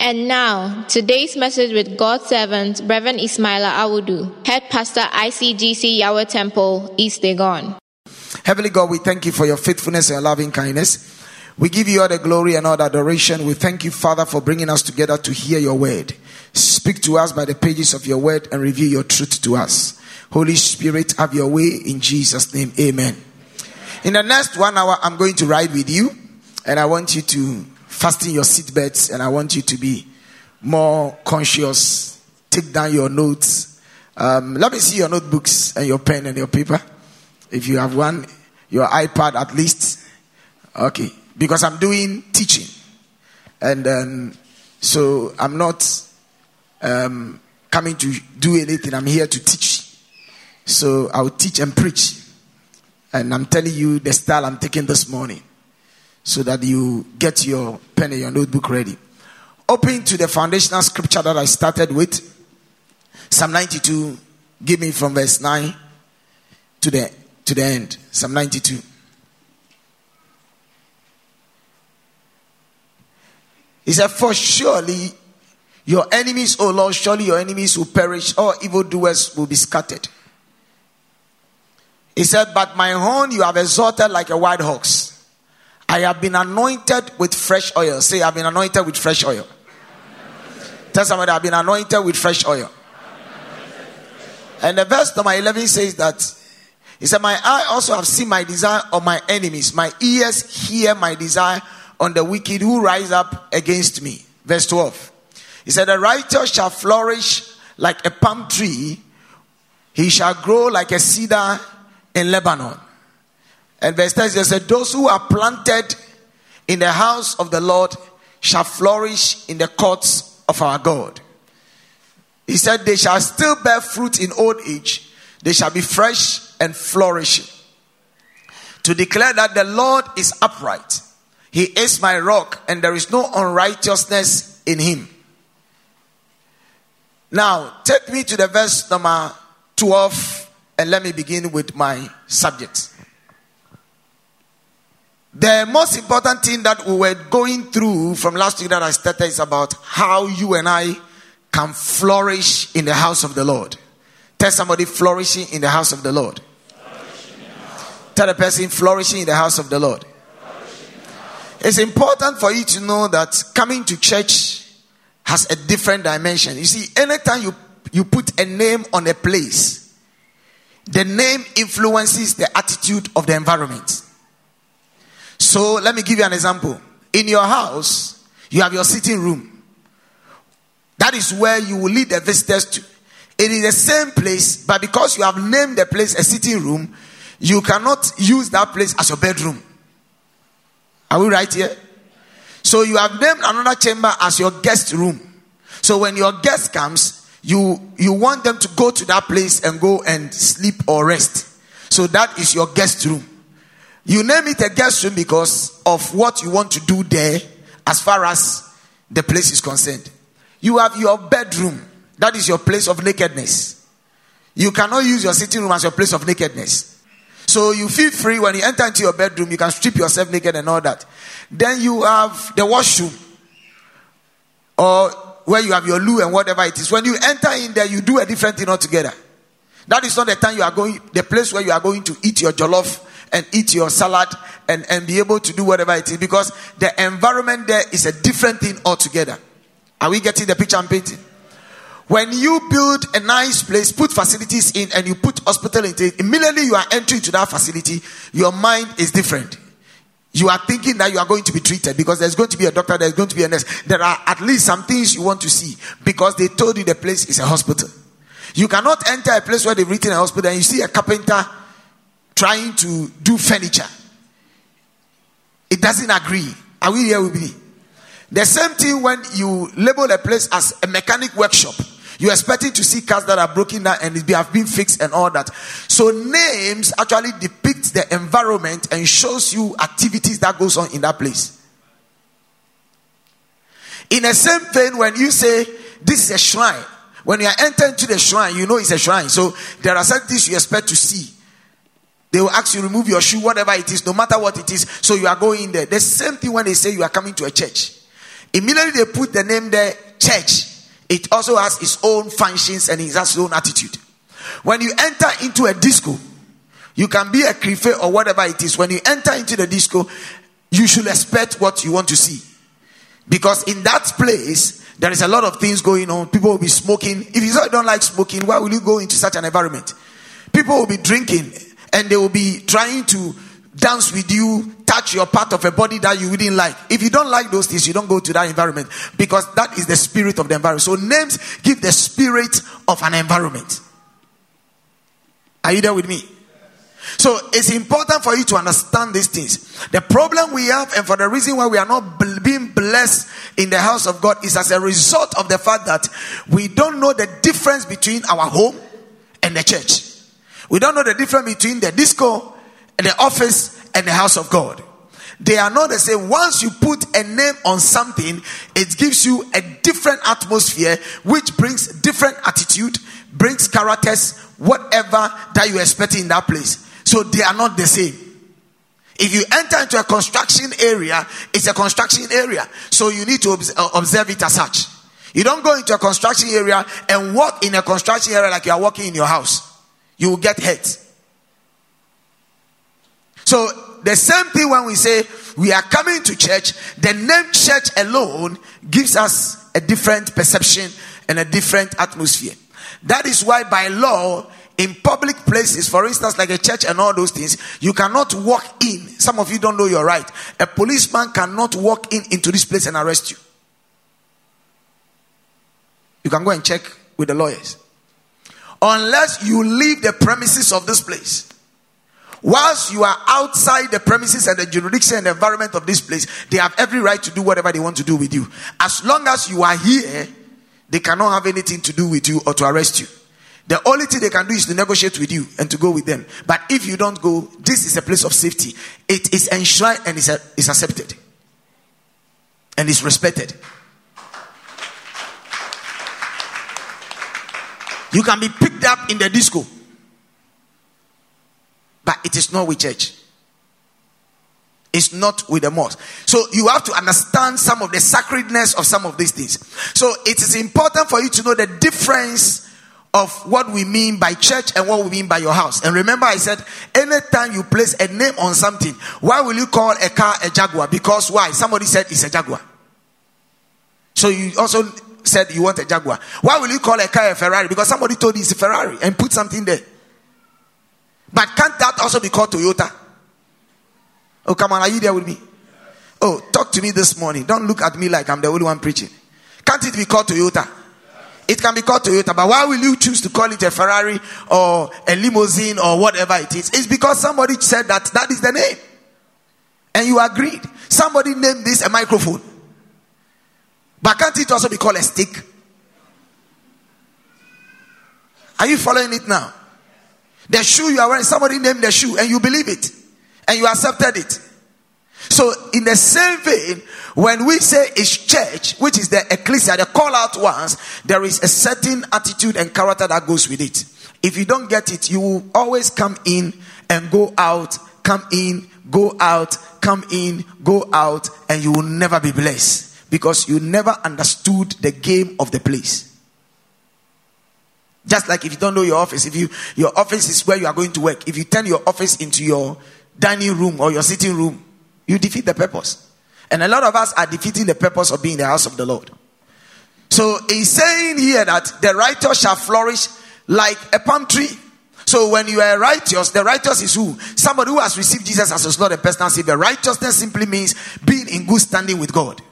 [0.00, 6.94] And now, today's message with God's servant, Reverend Ismaila Awudu, Head Pastor ICGC Yahweh Temple,
[6.96, 7.76] East Legon.
[8.44, 11.20] Heavenly God, we thank you for your faithfulness and your loving kindness.
[11.58, 13.44] We give you all the glory and all the adoration.
[13.44, 16.14] We thank you, Father, for bringing us together to hear your word.
[16.52, 20.00] Speak to us by the pages of your word and reveal your truth to us.
[20.30, 22.72] Holy Spirit, have your way in Jesus' name.
[22.78, 23.16] Amen.
[24.04, 26.10] In the next one hour, I'm going to ride with you,
[26.64, 27.66] and I want you to
[27.98, 30.06] fasten your seatbelts, and I want you to be
[30.60, 32.24] more conscious.
[32.48, 33.80] Take down your notes.
[34.16, 36.80] Um, let me see your notebooks and your pen and your paper.
[37.50, 38.24] If you have one,
[38.70, 39.98] your iPad at least.
[40.76, 41.10] Okay.
[41.36, 42.66] Because I'm doing teaching.
[43.60, 44.32] And um,
[44.80, 45.84] so I'm not
[46.80, 48.94] um, coming to do anything.
[48.94, 49.98] I'm here to teach.
[50.64, 52.22] So I'll teach and preach.
[53.12, 55.42] And I'm telling you the style I'm taking this morning
[56.28, 58.94] so that you get your pen and your notebook ready.
[59.66, 62.20] Open to the foundational scripture that I started with
[63.30, 64.18] Psalm 92.
[64.62, 65.74] Give me from verse 9
[66.82, 67.10] to the,
[67.46, 67.96] to the end.
[68.10, 68.78] Psalm 92.
[73.86, 75.12] He said, For surely
[75.86, 80.06] your enemies, O Lord, surely your enemies will perish, all evildoers will be scattered.
[82.14, 85.07] He said, But my horn you have exalted like a wild ox.
[85.88, 88.00] I have been anointed with fresh oil.
[88.00, 89.46] Say, I've been anointed with fresh oil.
[90.92, 92.70] Tell somebody, I've been anointed with fresh oil.
[94.60, 96.34] And the verse number 11 says that
[96.98, 99.72] he said, My eye also have seen my desire on my enemies.
[99.72, 101.62] My ears hear my desire
[102.00, 104.24] on the wicked who rise up against me.
[104.44, 105.12] Verse 12.
[105.64, 109.00] He said, The righteous shall flourish like a palm tree,
[109.92, 111.60] he shall grow like a cedar
[112.14, 112.78] in Lebanon.
[113.80, 115.94] And verse 10 says, Those who are planted
[116.66, 117.94] in the house of the Lord
[118.40, 121.20] shall flourish in the courts of our God.
[122.46, 125.10] He said, They shall still bear fruit in old age,
[125.42, 127.46] they shall be fresh and flourishing.
[128.84, 131.00] To declare that the Lord is upright,
[131.50, 135.08] He is my rock, and there is no unrighteousness in Him.
[137.30, 139.32] Now, take me to the verse number
[139.76, 142.94] 12, and let me begin with my subject.
[145.38, 149.26] The most important thing that we were going through from last week that I started
[149.26, 150.96] is about how you and I
[151.52, 153.76] can flourish in the house of the Lord.
[154.36, 156.40] Tell somebody flourishing in the house of the Lord.
[158.16, 160.04] Tell a person flourishing in the house of the Lord.
[161.60, 164.66] It's important for you to know that coming to church
[165.22, 166.56] has a different dimension.
[166.56, 167.54] You see, anytime you,
[167.92, 169.94] you put a name on a place,
[170.86, 174.02] the name influences the attitude of the environment.
[175.48, 176.78] So let me give you an example.
[177.10, 179.62] In your house, you have your sitting room.
[180.98, 182.82] That is where you will lead the visitors to.
[183.38, 186.94] It is the same place, but because you have named the place a sitting room,
[187.40, 189.62] you cannot use that place as your bedroom.
[191.10, 191.74] Are we right here?
[192.62, 195.18] So you have named another chamber as your guest room.
[195.80, 199.80] So when your guest comes, you you want them to go to that place and
[199.80, 201.48] go and sleep or rest.
[201.90, 203.24] So that is your guest room.
[204.08, 207.40] You name it a guest room because of what you want to do there
[207.86, 208.66] as far as
[209.10, 210.10] the place is concerned.
[210.60, 211.84] You have your bedroom.
[212.16, 213.86] That is your place of nakedness.
[214.54, 217.02] You cannot use your sitting room as your place of nakedness.
[217.46, 220.56] So you feel free when you enter into your bedroom, you can strip yourself naked
[220.56, 221.04] and all that.
[221.50, 223.12] Then you have the washroom
[224.78, 225.10] or
[225.44, 226.90] where you have your loo and whatever it is.
[226.90, 229.12] When you enter in there, you do a different thing altogether.
[229.86, 232.16] That is not the time you are going, the place where you are going to
[232.22, 234.28] eat your jollof and eat your salad
[234.68, 238.22] and, and be able to do whatever it is because the environment there is a
[238.22, 239.38] different thing altogether.
[240.00, 241.18] Are we getting the picture I'm painting?
[242.08, 246.18] When you build a nice place, put facilities in, and you put hospital in it,
[246.18, 248.00] immediately you are entering to that facility,
[248.32, 249.58] your mind is different.
[250.32, 252.64] You are thinking that you are going to be treated because there's going to be
[252.64, 253.82] a doctor, there's going to be a nurse.
[253.82, 256.94] There are at least some things you want to see because they told you the
[256.94, 257.88] place is a hospital.
[258.54, 261.44] You cannot enter a place where they've written a hospital and you see a carpenter
[262.38, 263.88] trying to do furniture.
[265.68, 266.46] It doesn't agree.
[266.80, 267.48] Are we here with me?
[268.30, 271.74] The same thing when you label a place as a mechanic workshop.
[272.20, 275.12] You're expecting to see cars that are broken down and they have been fixed and
[275.12, 275.52] all that.
[275.88, 281.18] So names actually depict the environment and shows you activities that goes on in that
[281.18, 281.60] place.
[284.10, 285.64] In the same thing, when you say
[286.02, 286.84] this is a shrine,
[287.24, 289.28] when you are entering to the shrine, you know it's a shrine.
[289.28, 291.34] So there are certain things you expect to see.
[292.30, 294.82] They will ask you remove your shoe, whatever it is, no matter what it is.
[295.00, 295.86] So you are going there.
[295.86, 297.92] The same thing when they say you are coming to a church.
[298.52, 300.64] Immediately they put the name there, church.
[301.08, 303.96] It also has its own functions and it has its own attitude.
[304.62, 306.16] When you enter into a disco,
[306.94, 308.76] you can be a crife or whatever it is.
[308.76, 310.06] When you enter into the disco,
[310.70, 312.44] you should expect what you want to see.
[313.28, 316.28] Because in that place, there is a lot of things going on.
[316.28, 317.22] People will be smoking.
[317.28, 319.94] If you don't like smoking, why will you go into such an environment?
[320.52, 321.52] People will be drinking
[321.92, 323.34] and they will be trying to
[323.76, 326.74] dance with you, touch your part of a body that you wouldn't like.
[326.90, 329.86] If you don't like those things, you don't go to that environment because that is
[329.86, 330.82] the spirit of the environment.
[330.82, 333.80] So names give the spirit of an environment.
[335.62, 336.22] Are you there with me?
[337.16, 339.86] So it's important for you to understand these things.
[339.88, 343.70] The problem we have, and for the reason why we are not being blessed in
[343.70, 346.08] the house of God, is as a result of the fact that
[346.50, 348.76] we don't know the difference between our home
[349.42, 350.07] and the church.
[350.68, 352.54] We don't know the difference between the disco,
[352.98, 354.82] and the office, and the house of God.
[355.40, 356.28] They are not the same.
[356.28, 358.42] Once you put a name on something,
[358.74, 362.98] it gives you a different atmosphere, which brings different attitude,
[363.32, 366.84] brings characters, whatever that you expect in that place.
[367.04, 368.14] So they are not the same.
[369.20, 372.68] If you enter into a construction area, it's a construction area.
[372.90, 374.86] So you need to uh, observe it as such.
[375.34, 378.72] You don't go into a construction area and walk in a construction area like you
[378.72, 379.67] are walking in your house
[380.18, 380.98] you will get hurt.
[383.44, 383.68] So,
[384.04, 385.22] the same thing when we say
[385.56, 388.58] we are coming to church, the name church alone
[388.90, 390.90] gives us a different perception
[391.28, 392.54] and a different atmosphere.
[393.04, 397.14] That is why, by law, in public places, for instance, like a church and all
[397.14, 399.08] those things, you cannot walk in.
[399.18, 400.28] Some of you don't know you're right.
[400.60, 403.36] A policeman cannot walk in into this place and arrest you.
[406.22, 406.82] You can go and check
[407.16, 407.76] with the lawyers
[408.80, 411.48] unless you leave the premises of this place.
[412.42, 416.26] Whilst you are outside the premises and the jurisdiction and the environment of this place,
[416.50, 418.46] they have every right to do whatever they want to do with you.
[418.78, 420.28] As long as you are here,
[420.88, 423.06] they cannot have anything to do with you or to arrest you.
[423.66, 426.06] The only thing they can do is to negotiate with you and to go with
[426.06, 426.24] them.
[426.46, 428.74] But if you don't go, this is a place of safety.
[429.08, 431.14] It is enshrined and is, is accepted
[432.78, 433.52] and is respected.
[438.12, 439.64] You can be picked up in the disco,
[442.04, 443.14] but it is not with church.
[444.92, 446.00] It's not with the mosque.
[446.26, 449.58] So you have to understand some of the sacredness of some of these things.
[449.94, 452.66] So it is important for you to know the difference
[453.12, 455.84] of what we mean by church and what we mean by your house.
[455.84, 456.62] And remember, I said,
[456.94, 460.88] anytime you place a name on something, why will you call a car a Jaguar?
[460.88, 461.50] Because why?
[461.50, 462.60] Somebody said it's a Jaguar.
[464.14, 464.82] So you also
[465.28, 466.18] said you want a Jaguar.
[466.40, 467.68] Why will you call a car a Ferrari?
[467.68, 469.80] Because somebody told you it's a Ferrari and put something there.
[471.32, 472.90] But can't that also be called Toyota?
[474.46, 475.36] Oh, come on, are you there with me?
[476.20, 477.44] Oh, talk to me this morning.
[477.44, 479.10] Don't look at me like I'm the only one preaching.
[479.64, 480.66] Can't it be called Toyota?
[481.46, 484.18] It can be called Toyota, but why will you choose to call it a Ferrari
[484.50, 486.68] or a limousine or whatever it is?
[486.70, 488.76] It's because somebody said that that is the name.
[489.94, 490.60] And you agreed.
[490.88, 492.42] Somebody named this a microphone.
[494.00, 495.44] But can't it also be called a stick?
[498.58, 499.52] Are you following it now?
[500.48, 502.90] The shoe you are wearing, somebody named the shoe and you believe it
[503.46, 504.40] and you accepted it.
[505.30, 506.82] So, in the same vein,
[507.14, 511.42] when we say it's church, which is the ecclesia, the call out ones, there is
[511.42, 513.84] a certain attitude and character that goes with it.
[514.22, 516.54] If you don't get it, you will always come in
[516.88, 522.20] and go out, come in, go out, come in, go out, and you will never
[522.20, 526.16] be blessed because you never understood the game of the place.
[528.06, 530.66] Just like if you don't know your office, if you your office is where you
[530.66, 532.78] are going to work, if you turn your office into your
[533.18, 534.64] dining room or your sitting room,
[535.06, 536.10] you defeat the purpose.
[536.50, 538.76] And a lot of us are defeating the purpose of being in the house of
[538.76, 539.10] the Lord.
[540.10, 543.08] So he's saying here that the righteous shall flourish
[543.46, 544.48] like a palm tree.
[545.04, 547.18] So when you are righteous, the righteous is who?
[547.36, 549.56] Somebody who has received Jesus as his Lord and personal Savior.
[549.56, 550.74] Righteousness simply means
[551.04, 552.42] being in good standing with God.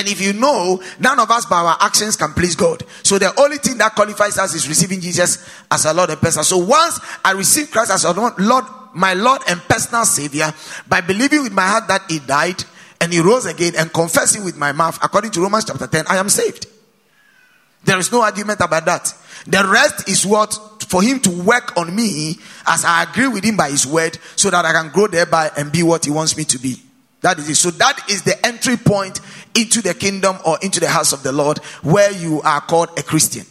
[0.00, 2.82] And if you know, none of us by our actions can please God.
[3.02, 6.42] So the only thing that qualifies us is receiving Jesus as our Lord and personal.
[6.42, 8.64] So once I receive Christ as our Lord,
[8.94, 10.54] my Lord and personal Savior,
[10.88, 12.64] by believing with my heart that He died
[12.98, 16.16] and He rose again and confessing with my mouth, according to Romans chapter 10, I
[16.16, 16.66] am saved.
[17.84, 19.14] There is no argument about that.
[19.46, 23.58] The rest is what for him to work on me as I agree with him
[23.58, 26.44] by his word so that I can grow thereby and be what he wants me
[26.44, 26.76] to be.
[27.20, 27.56] That is it.
[27.56, 29.20] So that is the entry point
[29.54, 33.02] into the kingdom or into the house of the Lord where you are called a
[33.02, 33.46] Christian.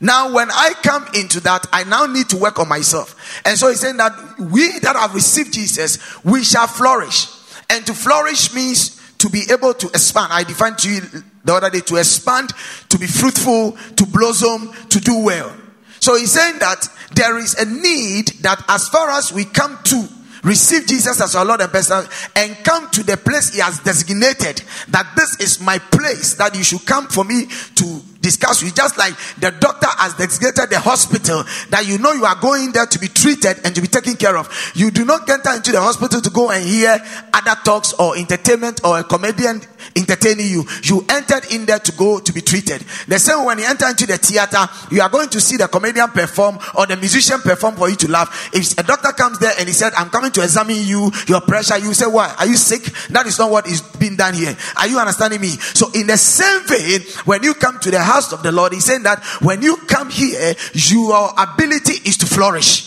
[0.00, 3.40] Now, when I come into that, I now need to work on myself.
[3.44, 7.28] And so he's saying that we that have received Jesus, we shall flourish.
[7.70, 10.32] And to flourish means to be able to expand.
[10.32, 11.00] I defined to you
[11.44, 12.52] the other day to expand,
[12.88, 15.52] to be fruitful, to blossom, to do well.
[16.00, 20.08] So he's saying that there is a need that as far as we come to
[20.44, 24.62] receive Jesus as our Lord and personal and come to the place he has designated.
[24.88, 28.74] That this is my place that you should come for me to discuss with.
[28.74, 32.86] Just like the doctor has designated the hospital that you know you are going there
[32.86, 34.48] to be treated and to be taken care of.
[34.74, 36.98] You do not enter into the hospital to go and hear
[37.32, 39.60] other talks or entertainment or a comedian
[39.96, 40.64] entertaining you.
[40.82, 42.82] You entered in there to go to be treated.
[43.06, 46.08] The same when you enter into the theater you are going to see the comedian
[46.10, 48.50] perform or the musician perform for you to laugh.
[48.52, 51.78] If a doctor comes there and he said i'm coming to examine you your pressure
[51.78, 52.34] you say why?
[52.38, 52.82] Are you sick?
[53.10, 54.56] That is not what is being done here.
[54.76, 55.48] Are you understanding me?
[55.48, 58.84] So in the same vein when you come to the house of the Lord, He's
[58.84, 62.86] saying that when you come here, your ability is to flourish.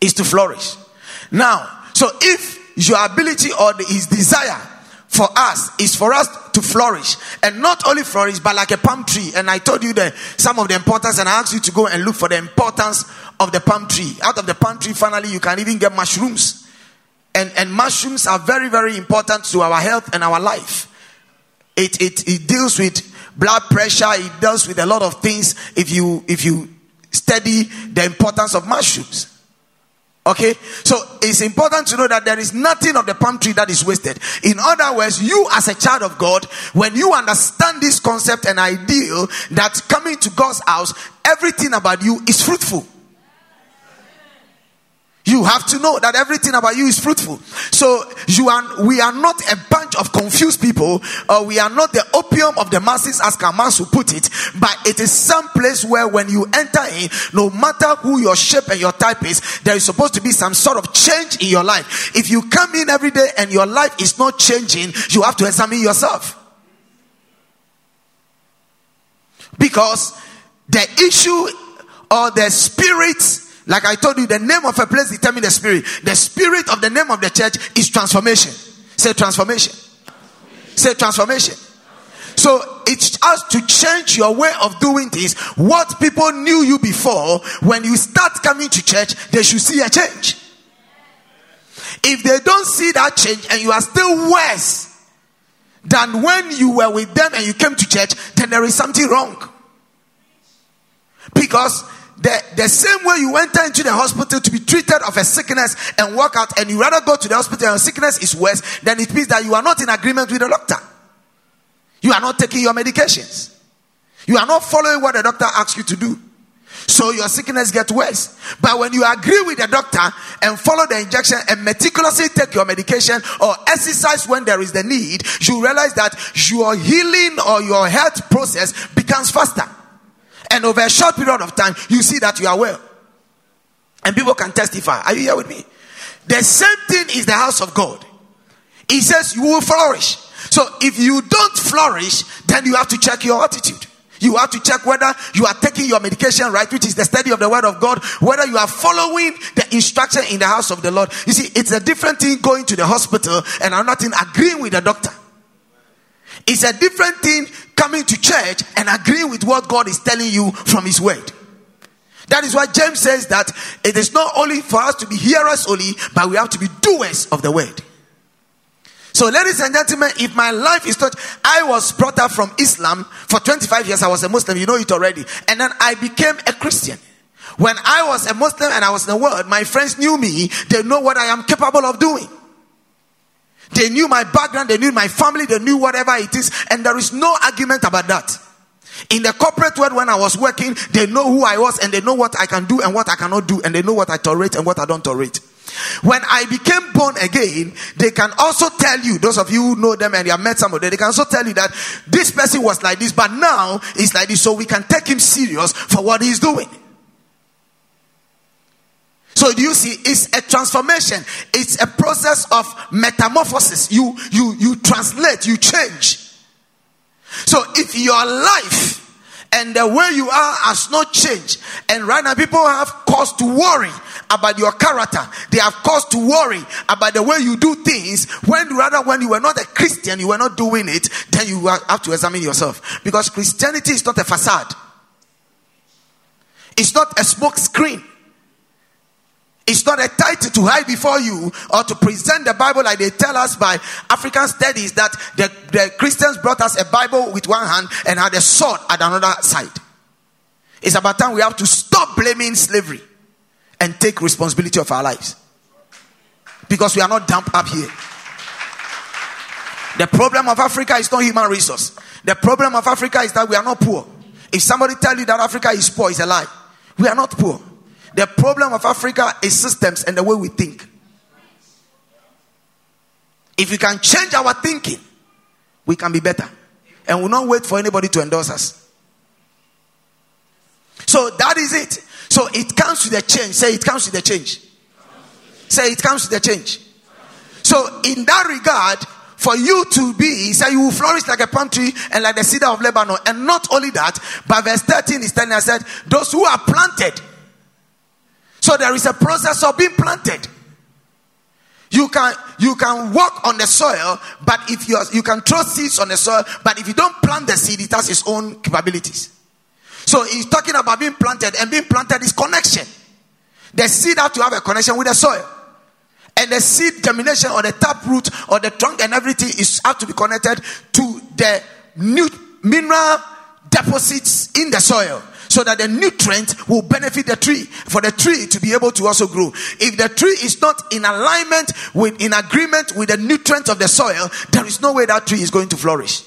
[0.00, 0.76] Is to flourish.
[1.30, 4.60] Now, so if your ability or the, His desire
[5.14, 7.16] for us is for us to flourish.
[7.42, 9.32] And not only flourish but like a palm tree.
[9.34, 11.86] And i told you the some of the importance and i asked you to go
[11.86, 13.04] and look for the importance
[13.38, 14.16] of the palm tree.
[14.22, 16.68] Out of the palm tree finally you can even get mushrooms.
[17.34, 20.90] And and mushrooms are very very important to our health and our life.
[21.76, 23.02] It it, it deals with
[23.36, 24.10] blood pressure.
[24.14, 26.68] It deals with a lot of things if you if you
[27.10, 29.33] study the importance of mushrooms
[30.26, 30.54] okay?
[30.84, 33.84] So it's important to know that there is nothing of the palm tree that is
[33.84, 34.18] wasted.
[34.42, 38.58] In other words you as a child of god when you understand this concept and
[38.58, 40.92] ideal that coming to god's house
[41.24, 42.86] everything about you is fruitful
[45.26, 47.38] you have to know that everything about you is fruitful.
[47.72, 51.00] So you are, we are not a bunch of confused people,
[51.30, 54.28] or we are not the opium of the masses, as Karl Marx will put it.
[54.60, 58.68] But it is some place where when you enter in, no matter who your shape
[58.68, 61.64] and your type is, there is supposed to be some sort of change in your
[61.64, 62.14] life.
[62.14, 65.46] If you come in every day and your life is not changing, you have to
[65.46, 66.38] examine yourself.
[69.58, 70.20] Because
[70.68, 71.48] the issue
[72.10, 73.22] or the spirit
[73.66, 75.84] like I told you, the name of a place determines the spirit.
[76.02, 78.52] The spirit of the name of the church is transformation.
[78.96, 79.72] Say transformation.
[80.76, 81.54] Say transformation.
[82.36, 85.34] So it's us to change your way of doing things.
[85.56, 89.88] What people knew you before, when you start coming to church, they should see a
[89.88, 90.36] change.
[92.02, 94.90] If they don't see that change and you are still worse
[95.84, 99.06] than when you were with them and you came to church, then there is something
[99.08, 99.36] wrong.
[101.34, 101.84] Because
[102.24, 105.76] the, the same way you enter into the hospital to be treated of a sickness
[105.98, 108.98] and walk out, and you rather go to the hospital and sickness is worse, then
[108.98, 110.76] it means that you are not in agreement with the doctor.
[112.00, 113.54] You are not taking your medications.
[114.26, 116.18] You are not following what the doctor asks you to do.
[116.86, 118.38] So your sickness gets worse.
[118.58, 120.00] But when you agree with the doctor
[120.40, 124.82] and follow the injection and meticulously take your medication or exercise when there is the
[124.82, 126.16] need, you realize that
[126.50, 129.68] your healing or your health process becomes faster.
[130.54, 132.80] And over a short period of time, you see that you are well.
[134.04, 135.02] And people can testify.
[135.02, 135.64] Are you here with me?
[136.28, 138.06] The same thing is the house of God.
[138.88, 140.14] He says you will flourish.
[140.50, 143.84] So if you don't flourish, then you have to check your attitude.
[144.20, 147.32] You have to check whether you are taking your medication right, which is the study
[147.32, 150.82] of the word of God, whether you are following the instruction in the house of
[150.82, 151.10] the Lord.
[151.26, 154.62] You see, it's a different thing going to the hospital and I'm not in agreeing
[154.62, 155.10] with the doctor.
[156.46, 157.46] It's a different thing
[157.76, 161.32] coming to church and agreeing with what God is telling you from His word.
[162.28, 163.50] That is why James says that
[163.84, 166.68] it is not only for us to be hearers only, but we have to be
[166.80, 167.82] doers of the word.
[169.12, 173.04] So, ladies and gentlemen, if my life is not, I was brought up from Islam
[173.04, 174.02] for 25 years.
[174.02, 175.24] I was a Muslim, you know it already.
[175.46, 176.98] And then I became a Christian.
[177.58, 180.48] When I was a Muslim and I was in the world, my friends knew me.
[180.68, 182.28] They know what I am capable of doing.
[183.72, 186.96] They knew my background, they knew my family, they knew whatever it is, and there
[186.98, 188.38] is no argument about that.
[189.10, 192.00] In the corporate world, when I was working, they know who I was and they
[192.00, 194.16] know what I can do and what I cannot do, and they know what I
[194.18, 195.40] tolerate and what I don't tolerate.
[196.02, 199.96] When I became born again, they can also tell you, those of you who know
[199.96, 201.70] them and you have met some of them, they can also tell you that
[202.06, 205.18] this person was like this, but now he's like this, so we can take him
[205.18, 206.68] serious for what he's doing.
[209.44, 210.00] So you see?
[210.10, 211.22] It's a transformation.
[211.52, 213.92] It's a process of metamorphosis.
[213.92, 215.46] You you you translate.
[215.46, 216.16] You change.
[217.44, 219.02] So if your life
[219.52, 221.60] and the way you are has not changed,
[221.90, 223.90] and right now people have cause to worry
[224.30, 225.20] about your character.
[225.50, 228.24] They have cause to worry about the way you do things.
[228.46, 231.10] When rather when you were not a Christian, you were not doing it.
[231.32, 234.72] Then you have to examine yourself because Christianity is not a facade.
[236.78, 238.02] It's not a smoke screen.
[239.66, 243.08] It's not a title to hide before you or to present the Bible like they
[243.10, 243.78] tell us by
[244.10, 248.34] African studies that the, the Christians brought us a Bible with one hand and had
[248.34, 249.70] a sword at another side.
[250.82, 253.00] It's about time we have to stop blaming slavery
[253.80, 255.36] and take responsibility of our lives.
[256.68, 257.88] Because we are not dumped up here.
[259.96, 261.96] The problem of Africa is not human resource.
[262.24, 264.06] The problem of Africa is that we are not poor.
[264.52, 266.46] If somebody tell you that Africa is poor, it's a lie.
[266.98, 267.60] We are not poor.
[268.14, 270.88] The problem of Africa is systems and the way we think.
[273.56, 274.98] If we can change our thinking,
[275.86, 276.48] we can be better.
[277.06, 278.80] And we'll not wait for anybody to endorse us.
[281.06, 281.92] So that is it.
[282.30, 283.54] So it comes with a change.
[283.54, 284.60] Say it comes with a change.
[285.68, 286.80] Say it comes with a change.
[287.62, 288.98] So in that regard,
[289.36, 292.36] for you to be, he said, you will flourish like a palm tree and like
[292.36, 293.16] the cedar of Lebanon.
[293.26, 294.18] And not only that,
[294.48, 297.20] but verse 13 is telling us that those who are planted
[298.64, 300.48] so there is a process of being planted.
[301.90, 305.98] You can you can walk on the soil, but if you you can throw seeds
[305.98, 309.38] on the soil, but if you don't plant the seed, it has its own capabilities.
[310.06, 312.86] So he's talking about being planted, and being planted is connection.
[313.74, 315.46] The seed have to have a connection with the soil.
[316.34, 319.98] And the seed germination or the tap root or the trunk and everything is have
[319.98, 321.62] to be connected to the
[321.96, 322.30] new
[322.62, 323.18] mineral
[323.68, 325.22] deposits in the soil
[325.54, 329.06] so that the nutrient will benefit the tree for the tree to be able to
[329.06, 329.52] also grow.
[329.78, 333.86] If the tree is not in alignment with, in agreement with the nutrients of the
[333.86, 336.24] soil, there is no way that tree is going to flourish.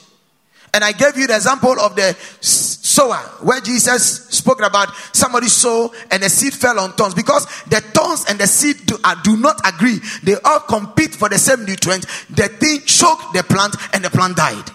[0.73, 5.93] And I gave you the example of the sower where Jesus spoke about somebody sow
[6.09, 9.35] and the seed fell on thorns because the thorns and the seed do, uh, do
[9.35, 9.99] not agree.
[10.23, 12.05] They all compete for the same nutrient.
[12.29, 14.71] The thing choked the plant and the plant died.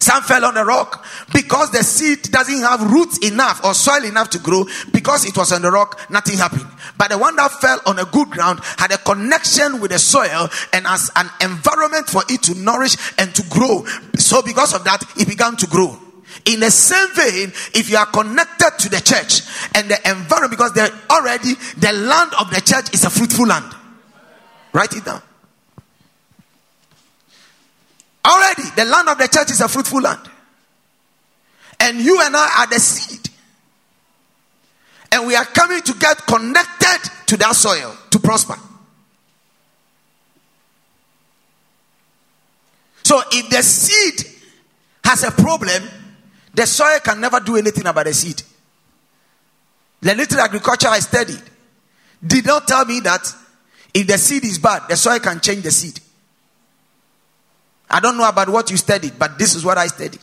[0.00, 4.30] Some fell on the rock because the seed doesn't have roots enough or soil enough
[4.30, 4.64] to grow.
[4.92, 6.66] Because it was on the rock, nothing happened.
[6.96, 10.48] But the one that fell on a good ground had a connection with the soil
[10.72, 13.84] and as an environment for it to nourish and to grow.
[14.16, 15.98] So because of that, it began to grow.
[16.46, 19.42] In the same vein, if you are connected to the church
[19.74, 20.72] and the environment, because
[21.10, 23.66] already the land of the church is a fruitful land.
[24.72, 25.20] Write it down.
[28.24, 30.20] Already, the land of the church is a fruitful land.
[31.78, 33.30] And you and I are the seed.
[35.12, 38.56] And we are coming to get connected to that soil to prosper.
[43.02, 44.24] So if the seed
[45.02, 45.82] has a problem,
[46.54, 48.42] the soil can never do anything about the seed.
[50.00, 51.42] The little agriculture I studied
[52.24, 53.26] did not tell me that
[53.92, 56.00] if the seed is bad, the soil can change the seed.
[57.90, 60.20] I don't know about what you studied, but this is what I studied.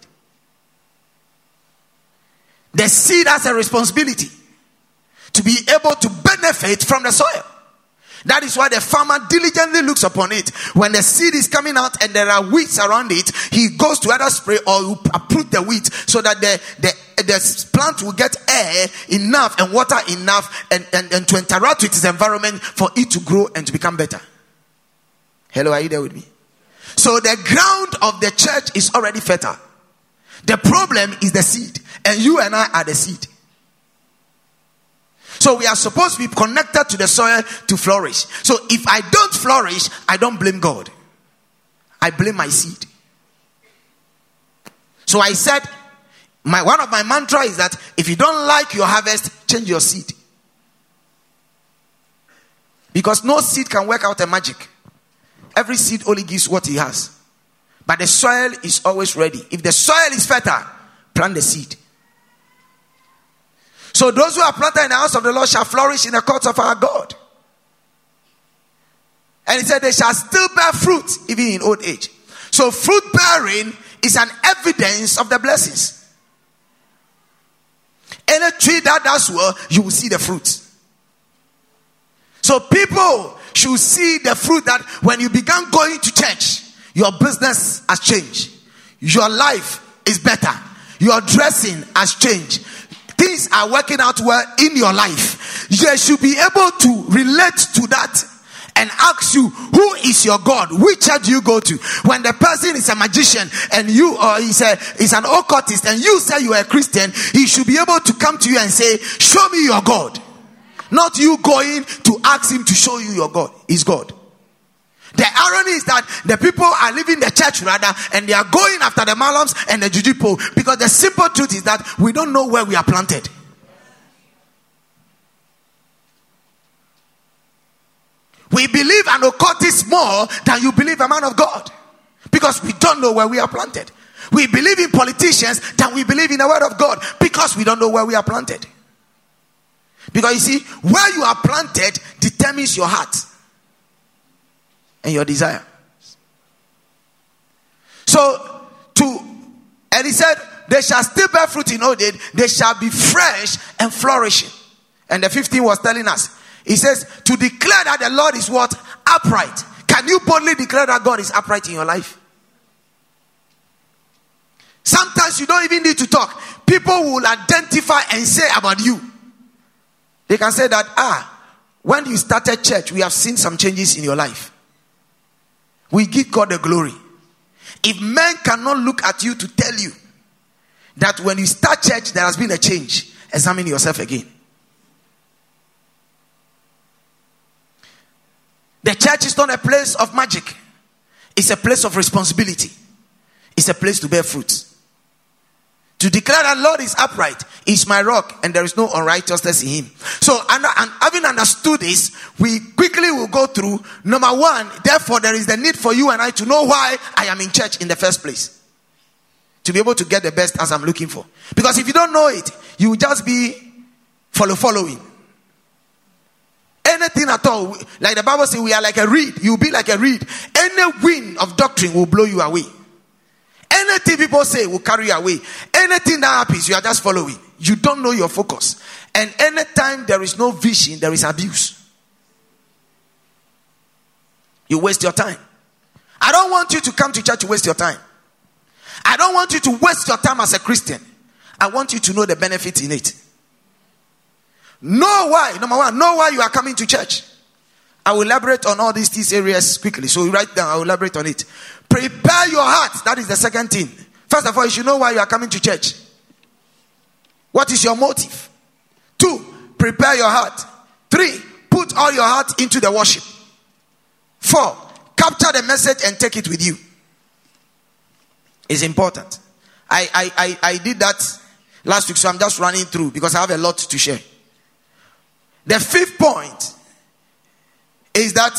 [2.74, 4.30] The seed has a responsibility
[5.34, 7.44] to be able to benefit from the soil.
[8.26, 10.50] That is why the farmer diligently looks upon it.
[10.76, 14.12] When the seed is coming out and there are weeds around it, he goes to
[14.12, 18.88] either spray or uproot the weeds so that the, the, the plant will get air
[19.10, 23.20] enough and water enough and, and, and to interact with its environment for it to
[23.20, 24.20] grow and to become better.
[25.50, 26.24] Hello, are you there with me?
[26.98, 29.58] So the ground of the church is already fertile.
[30.46, 33.28] The problem is the seed, and you and I are the seed.
[35.40, 38.26] So we are supposed to be connected to the soil to flourish.
[38.44, 40.90] So if I don't flourish, I don't blame God.
[42.02, 42.86] I blame my seed.
[45.06, 45.62] So I said,
[46.44, 49.80] my one of my mantra is that if you don't like your harvest, change your
[49.80, 50.12] seed.
[52.92, 54.68] Because no seed can work out a magic.
[55.58, 57.10] Every seed only gives what he has.
[57.84, 59.40] But the soil is always ready.
[59.50, 60.64] If the soil is fertile,
[61.16, 61.76] plant the seed.
[63.92, 66.22] So those who are planted in the house of the Lord shall flourish in the
[66.22, 67.16] courts of our God.
[69.48, 72.12] And he said they shall still bear fruit even in old age.
[72.52, 76.06] So fruit bearing is an evidence of the blessings.
[78.28, 80.62] Any tree that does well, you will see the fruit.
[82.44, 87.84] So people should see the fruit that when you began going to church, your business
[87.90, 88.52] has changed.
[89.00, 90.54] Your life is better.
[91.00, 92.62] Your dressing has changed.
[93.18, 95.68] Things are working out well in your life.
[95.70, 98.24] You should be able to relate to that
[98.78, 100.70] and ask you, who is your God?
[100.72, 101.78] Which church do you go to?
[102.06, 106.00] When the person is a magician and you or he's a is an occultist and
[106.00, 108.70] you say you are a Christian, he should be able to come to you and
[108.70, 110.22] say, Show me your God.
[110.92, 113.52] Not you going to ask him to show you your God.
[113.68, 114.14] Is God.
[115.16, 118.78] The irony is that the people are leaving the church rather and they are going
[118.82, 122.48] after the Malams and the Jujipo because the simple truth is that we don't know
[122.48, 123.28] where we are planted.
[128.52, 131.70] We believe an occultist more than you believe a man of God
[132.32, 133.92] because we don't know where we are planted.
[134.32, 137.80] We believe in politicians than we believe in the word of God because we don't
[137.80, 138.66] know where we are planted.
[140.14, 143.16] Because you see, where you are planted determines your heart
[145.04, 145.66] and your desire.
[148.06, 148.62] So,
[148.96, 149.20] to,
[149.92, 150.36] and he said,
[150.70, 154.50] they shall still bear fruit in old age, they shall be fresh and flourishing.
[155.10, 158.74] And the 15 was telling us, he says, to declare that the Lord is what?
[159.06, 159.64] Upright.
[159.88, 162.20] Can you boldly declare that God is upright in your life?
[164.84, 166.42] Sometimes you don't even need to talk.
[166.66, 169.00] People will identify and say about you.
[170.28, 171.34] They can say that, ah,
[171.82, 174.52] when you started church, we have seen some changes in your life.
[175.90, 176.94] We give God the glory.
[177.84, 179.92] If men cannot look at you to tell you
[180.98, 184.26] that when you start church, there has been a change, examine yourself again.
[188.84, 190.56] The church is not a place of magic,
[191.36, 192.72] it's a place of responsibility,
[193.56, 194.66] it's a place to bear fruit.
[196.00, 199.70] To declare that Lord is upright, is my rock, and there is no unrighteousness in
[199.70, 199.86] him.
[200.22, 205.34] So, and, and, having understood this, we quickly will go through number one, therefore, there
[205.34, 207.88] is the need for you and I to know why I am in church in
[207.88, 208.62] the first place.
[209.64, 211.26] To be able to get the best as I'm looking for.
[211.56, 213.56] Because if you don't know it, you will just be
[214.32, 215.02] follow following.
[216.86, 219.34] Anything at all, like the Bible says, we are like a reed.
[219.42, 220.26] You'll be like a reed.
[220.56, 222.64] Any wind of doctrine will blow you away.
[223.88, 225.40] Anything people say will carry away.
[225.74, 227.38] Anything that happens, you are just following.
[227.60, 228.82] You don't know your focus.
[229.14, 231.74] And anytime there is no vision, there is abuse.
[234.68, 235.38] You waste your time.
[236.20, 238.00] I don't want you to come to church to waste your time.
[239.06, 241.02] I don't want you to waste your time as a Christian.
[241.60, 243.14] I want you to know the benefit in it.
[244.82, 245.58] Know why.
[245.60, 247.24] Number one, know why you are coming to church.
[248.06, 250.08] I will elaborate on all these, these areas quickly.
[250.08, 251.44] So write down, I will elaborate on it.
[251.90, 253.04] Prepare your heart.
[253.06, 253.88] That is the second thing.
[254.28, 255.94] First of all, you should know why you are coming to church.
[257.52, 258.50] What is your motive?
[259.18, 259.44] Two,
[259.78, 260.62] prepare your heart.
[261.10, 261.38] Three,
[261.70, 263.24] put all your heart into the worship.
[264.40, 264.78] Four,
[265.16, 266.76] capture the message and take it with you.
[268.70, 269.40] It's important.
[269.90, 271.22] I, I, I, I did that
[271.86, 274.20] last week, so I'm just running through because I have a lot to share.
[275.66, 276.74] The fifth point
[278.14, 278.58] is that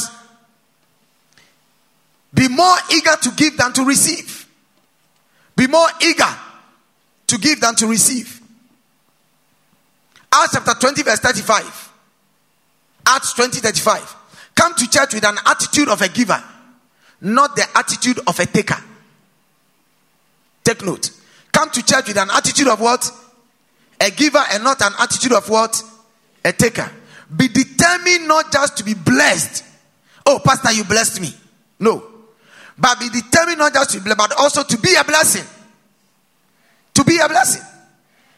[2.33, 4.47] be more eager to give than to receive.
[5.57, 6.25] Be more eager
[7.27, 8.41] to give than to receive.
[10.33, 11.93] Acts chapter 20, verse 35.
[13.07, 14.17] Acts 20, 35.
[14.55, 16.43] Come to church with an attitude of a giver,
[17.21, 18.83] not the attitude of a taker.
[20.65, 21.11] Take note.
[21.53, 23.11] Come to church with an attitude of what?
[24.01, 25.83] A giver and not an attitude of what?
[26.45, 26.91] A taker.
[27.35, 29.65] Be determined not just to be blessed.
[30.27, 31.35] Oh, Pastor, you blessed me.
[31.81, 32.18] No.
[32.79, 35.45] But be determined not just to be blessed, but also to be a blessing.
[36.95, 37.63] To be a blessing.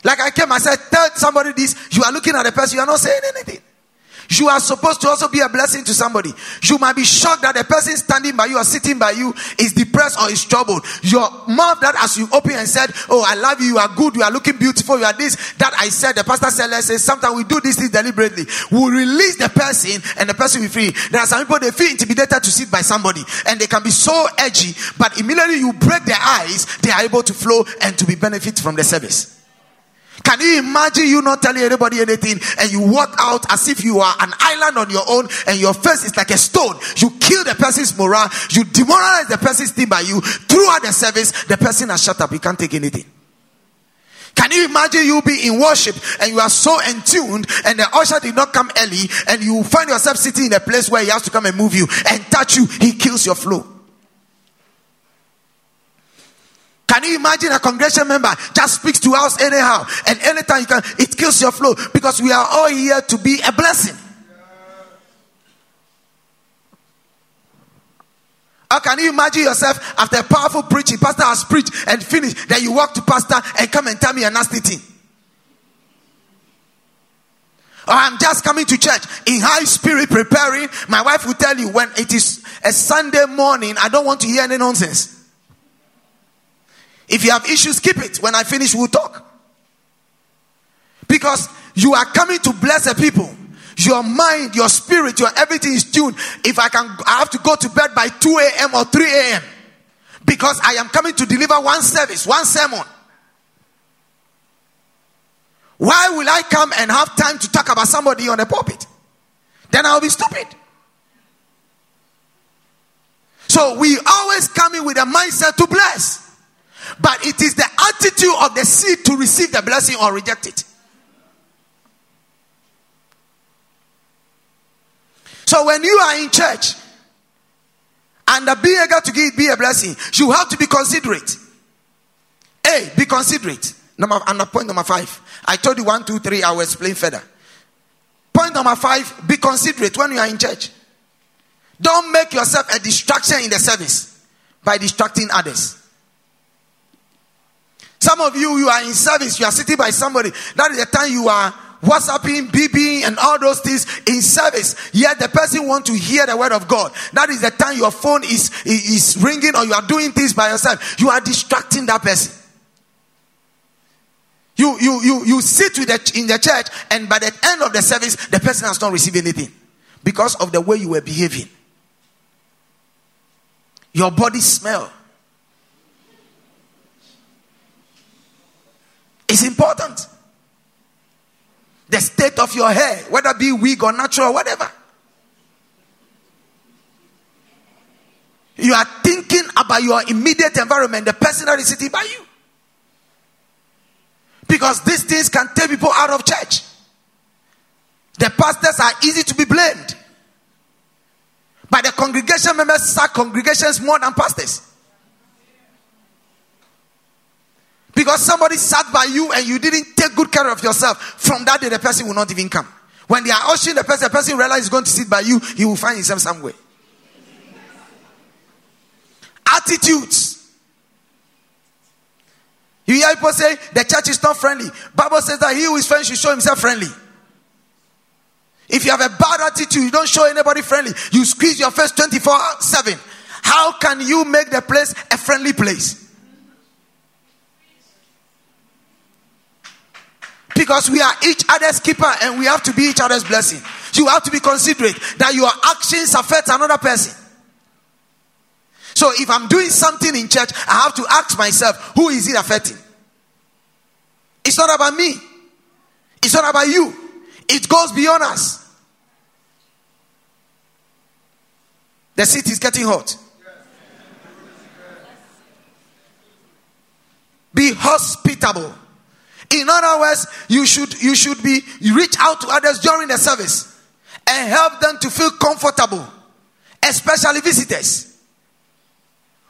[0.02, 1.76] Like I came, I said, tell somebody this.
[1.92, 3.60] You are looking at the person, you are not saying anything.
[4.30, 6.32] You are supposed to also be a blessing to somebody.
[6.62, 9.72] You might be shocked that the person standing by you or sitting by you is
[9.72, 10.86] depressed or is troubled.
[11.02, 14.14] Your mouth that as you open and said, Oh, I love you, you are good,
[14.14, 16.96] you are looking beautiful, you are this, that I said, the pastor said, let's say,
[16.96, 18.44] sometimes we do this thing deliberately.
[18.70, 20.92] We release the person and the person will free.
[21.10, 23.90] There are some people, they feel intimidated to sit by somebody and they can be
[23.90, 28.06] so edgy, but immediately you break their eyes, they are able to flow and to
[28.06, 29.39] be benefit from the service.
[30.22, 34.00] Can you imagine you not telling anybody anything and you walk out as if you
[34.00, 36.76] are an island on your own and your face is like a stone?
[36.96, 40.20] You kill the person's morale, you demoralize the person's team by you.
[40.20, 42.32] Throughout the service, the person has shut up.
[42.32, 43.04] You can't take anything.
[44.34, 48.20] Can you imagine you be in worship and you are so entuned and the usher
[48.20, 51.22] did not come early and you find yourself sitting in a place where he has
[51.22, 52.66] to come and move you and touch you?
[52.66, 53.66] He kills your flow.
[56.90, 60.82] Can you imagine a congregation member just speaks to us anyhow and anytime you can,
[60.98, 63.96] it kills your flow because we are all here to be a blessing.
[68.68, 72.60] How can you imagine yourself after a powerful preaching, pastor has preached and finished, then
[72.60, 74.80] you walk to pastor and come and tell me a nasty thing?
[77.86, 80.68] I'm just coming to church in high spirit preparing.
[80.88, 84.26] My wife will tell you when it is a Sunday morning, I don't want to
[84.26, 85.19] hear any nonsense.
[87.10, 88.18] If you have issues, keep it.
[88.18, 89.26] When I finish, we'll talk.
[91.08, 93.28] Because you are coming to bless the people.
[93.78, 96.14] Your mind, your spirit, your everything is tuned.
[96.44, 98.74] If I can, I have to go to bed by 2 a.m.
[98.74, 99.42] or 3 a.m.
[100.24, 102.84] Because I am coming to deliver one service, one sermon.
[105.78, 108.86] Why will I come and have time to talk about somebody on the pulpit?
[109.70, 110.46] Then I'll be stupid.
[113.48, 116.29] So we always come in with a mindset to bless.
[116.98, 120.64] But it is the attitude of the seed to receive the blessing or reject it.
[125.46, 126.74] So when you are in church
[128.28, 131.36] and the be eager to give be a blessing, you have to be considerate.
[132.66, 133.74] A, be considerate.
[133.98, 135.20] Number and point number five.
[135.44, 136.42] I told you one, two, three.
[136.42, 137.22] I will explain further.
[138.32, 140.70] Point number five: be considerate when you are in church.
[141.80, 144.24] Don't make yourself a distraction in the service
[144.62, 145.79] by distracting others.
[148.00, 150.30] Some of you, you are in service, you are sitting by somebody.
[150.56, 154.90] That is the time you are WhatsApping, BBing, and all those things in service.
[154.92, 156.92] Yet the person want to hear the word of God.
[157.12, 160.50] That is the time your phone is, is ringing or you are doing things by
[160.50, 161.00] yourself.
[161.00, 162.36] You are distracting that person.
[164.56, 167.72] You, you, you, you sit with the, in the church, and by the end of
[167.72, 169.50] the service, the person has not received anything
[170.04, 171.48] because of the way you were behaving.
[173.92, 174.92] Your body smell.
[179.30, 180.08] It's important.
[181.88, 184.68] The state of your hair, whether be wig or natural, whatever.
[188.56, 192.26] You are thinking about your immediate environment, the person that is sitting by you.
[194.48, 196.62] Because these things can take people out of church.
[198.18, 199.94] The pastors are easy to be blamed.
[201.70, 204.69] But the congregation members sack congregations more than pastors.
[208.00, 211.60] Because somebody sat by you and you didn't take good care of yourself, from that
[211.60, 212.66] day the person will not even come.
[213.06, 215.38] When they are ushering the person, the person realizes he's going to sit by you,
[215.38, 216.54] he will find himself somewhere.
[219.54, 220.50] Attitudes.
[222.86, 224.70] You hear people say the church is not friendly.
[224.94, 226.88] Bible says that he who is friendly should show himself friendly.
[228.70, 230.92] If you have a bad attitude, you don't show anybody friendly.
[231.12, 232.94] You squeeze your face 24 7.
[233.42, 236.09] How can you make the place a friendly place?
[240.60, 243.62] Because we are each other's keeper and we have to be each other's blessing.
[243.94, 247.16] You have to be considerate that your actions affect another person.
[248.94, 252.38] So if I'm doing something in church, I have to ask myself, who is it
[252.38, 252.76] affecting?
[254.44, 255.14] It's not about me.
[256.22, 256.92] It's not about you.
[257.48, 258.70] It goes beyond us.
[262.16, 263.16] The seat is getting hot.
[267.54, 268.74] Be hospitable.
[269.50, 271.60] In other words, you should you should be
[271.92, 273.66] reach out to others during the service
[274.26, 276.06] and help them to feel comfortable,
[276.82, 278.10] especially visitors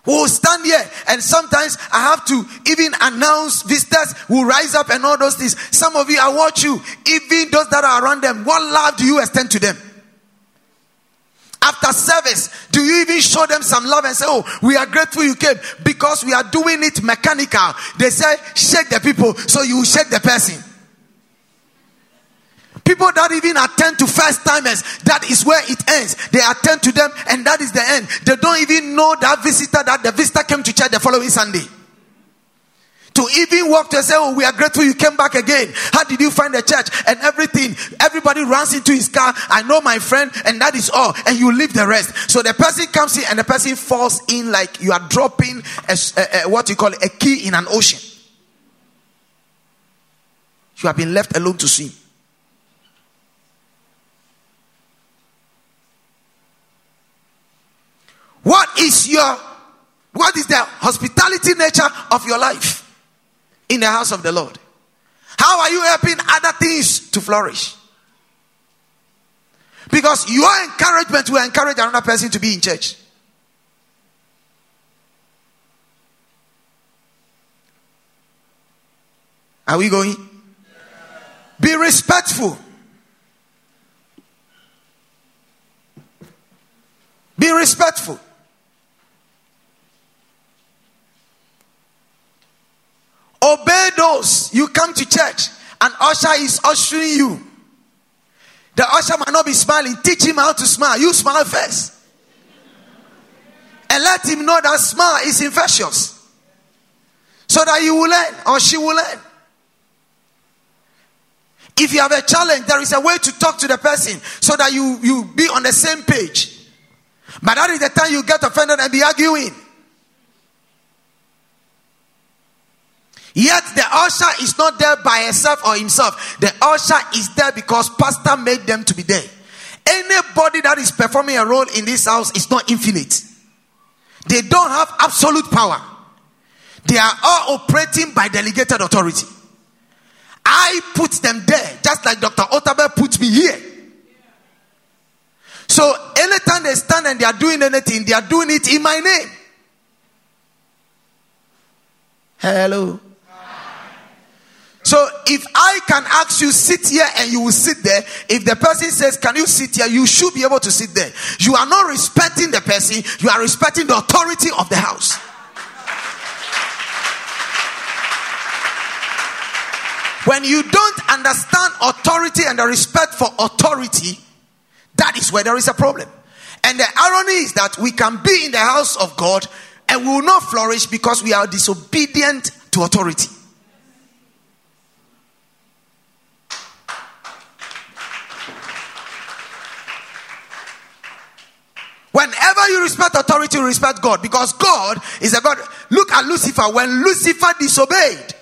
[0.04, 4.88] who will stand here and sometimes I have to even announce visitors who rise up
[4.90, 5.58] and all those things.
[5.76, 8.44] Some of you, I watch you, even those that are around them.
[8.44, 9.76] What love do you extend to them?
[11.62, 15.24] After service, do you even show them some love and say, Oh, we are grateful
[15.24, 17.74] you came because we are doing it mechanical?
[17.98, 20.64] They say, Shake the people, so you shake the person.
[22.84, 26.16] People that even attend to first timers, that is where it ends.
[26.30, 28.08] They attend to them, and that is the end.
[28.24, 31.62] They don't even know that visitor that the visitor came to church the following Sunday.
[33.20, 35.70] To even walk to say, Oh, we are grateful you came back again.
[35.92, 36.88] How did you find the church?
[37.06, 37.76] And everything.
[38.00, 39.34] Everybody runs into his car.
[39.50, 41.12] I know my friend, and that is all.
[41.26, 42.30] And you leave the rest.
[42.30, 45.98] So the person comes in, and the person falls in like you are dropping a,
[46.16, 48.00] a, a, what you call a key in an ocean.
[50.78, 51.90] You have been left alone to swim.
[58.44, 59.36] What is your
[60.14, 62.79] what is the hospitality nature of your life
[63.70, 64.58] in the house of the Lord?
[65.38, 67.74] How are you helping other things to flourish?
[69.90, 72.96] Because your encouragement will encourage another person to be in church.
[79.66, 80.16] Are we going?
[81.60, 82.58] Be respectful.
[87.38, 88.18] Be respectful.
[93.96, 95.48] Those you come to church
[95.80, 97.46] and usher is ushering you.
[98.76, 99.96] The usher might not be smiling.
[100.02, 100.98] Teach him how to smile.
[100.98, 101.94] You smile first.
[103.90, 106.16] And let him know that smile is infectious.
[107.48, 109.18] So that you will learn or she will learn.
[111.76, 114.54] If you have a challenge, there is a way to talk to the person so
[114.56, 116.58] that you, you be on the same page.
[117.42, 119.54] But that is the time you get offended and be arguing.
[123.34, 126.38] Yet the usher is not there by herself or himself.
[126.40, 129.22] The usher is there because pastor made them to be there.
[129.86, 133.22] Anybody that is performing a role in this house is not infinite.
[134.28, 135.80] They don't have absolute power.
[136.84, 139.26] They are all operating by delegated authority.
[140.44, 142.42] I put them there, just like Dr.
[142.42, 143.60] Otabil put me here.
[145.68, 148.98] So anytime they stand and they are doing anything, they are doing it in my
[148.98, 149.30] name.
[152.38, 152.98] Hello.
[154.90, 158.56] So if I can ask you sit here and you will sit there, if the
[158.56, 159.86] person says, Can you sit here?
[159.86, 161.12] You should be able to sit there.
[161.38, 165.14] You are not respecting the person, you are respecting the authority of the house.
[170.26, 174.18] When you don't understand authority and the respect for authority,
[174.96, 176.08] that is where there is a problem.
[176.64, 179.46] And the irony is that we can be in the house of God
[179.88, 183.28] and we will not flourish because we are disobedient to authority.
[192.12, 195.58] Whenever you respect authority, you respect God because God is a God.
[195.90, 196.62] Look at Lucifer.
[196.72, 198.34] When Lucifer disobeyed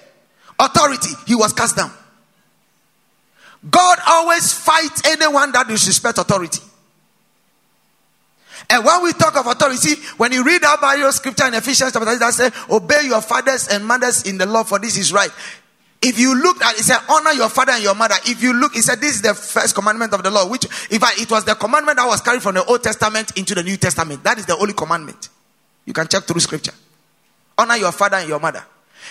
[0.59, 1.93] authority, he was cast down.
[3.71, 6.63] God always fights anyone that disrespect authority.
[8.71, 12.07] And when we talk of authority, when you read that Bible scripture in Ephesians chapter
[12.07, 15.31] 3, that says, Obey your fathers and mothers in the law, for this is right.
[16.01, 18.15] If you look at it, said, honor your father and your mother.
[18.25, 21.03] If you look, he said, this is the first commandment of the law, which, if
[21.03, 23.77] I, it was the commandment that was carried from the Old Testament into the New
[23.77, 24.23] Testament.
[24.23, 25.29] That is the only commandment.
[25.85, 26.75] You can check through scripture.
[27.57, 28.63] Honor your father and your mother.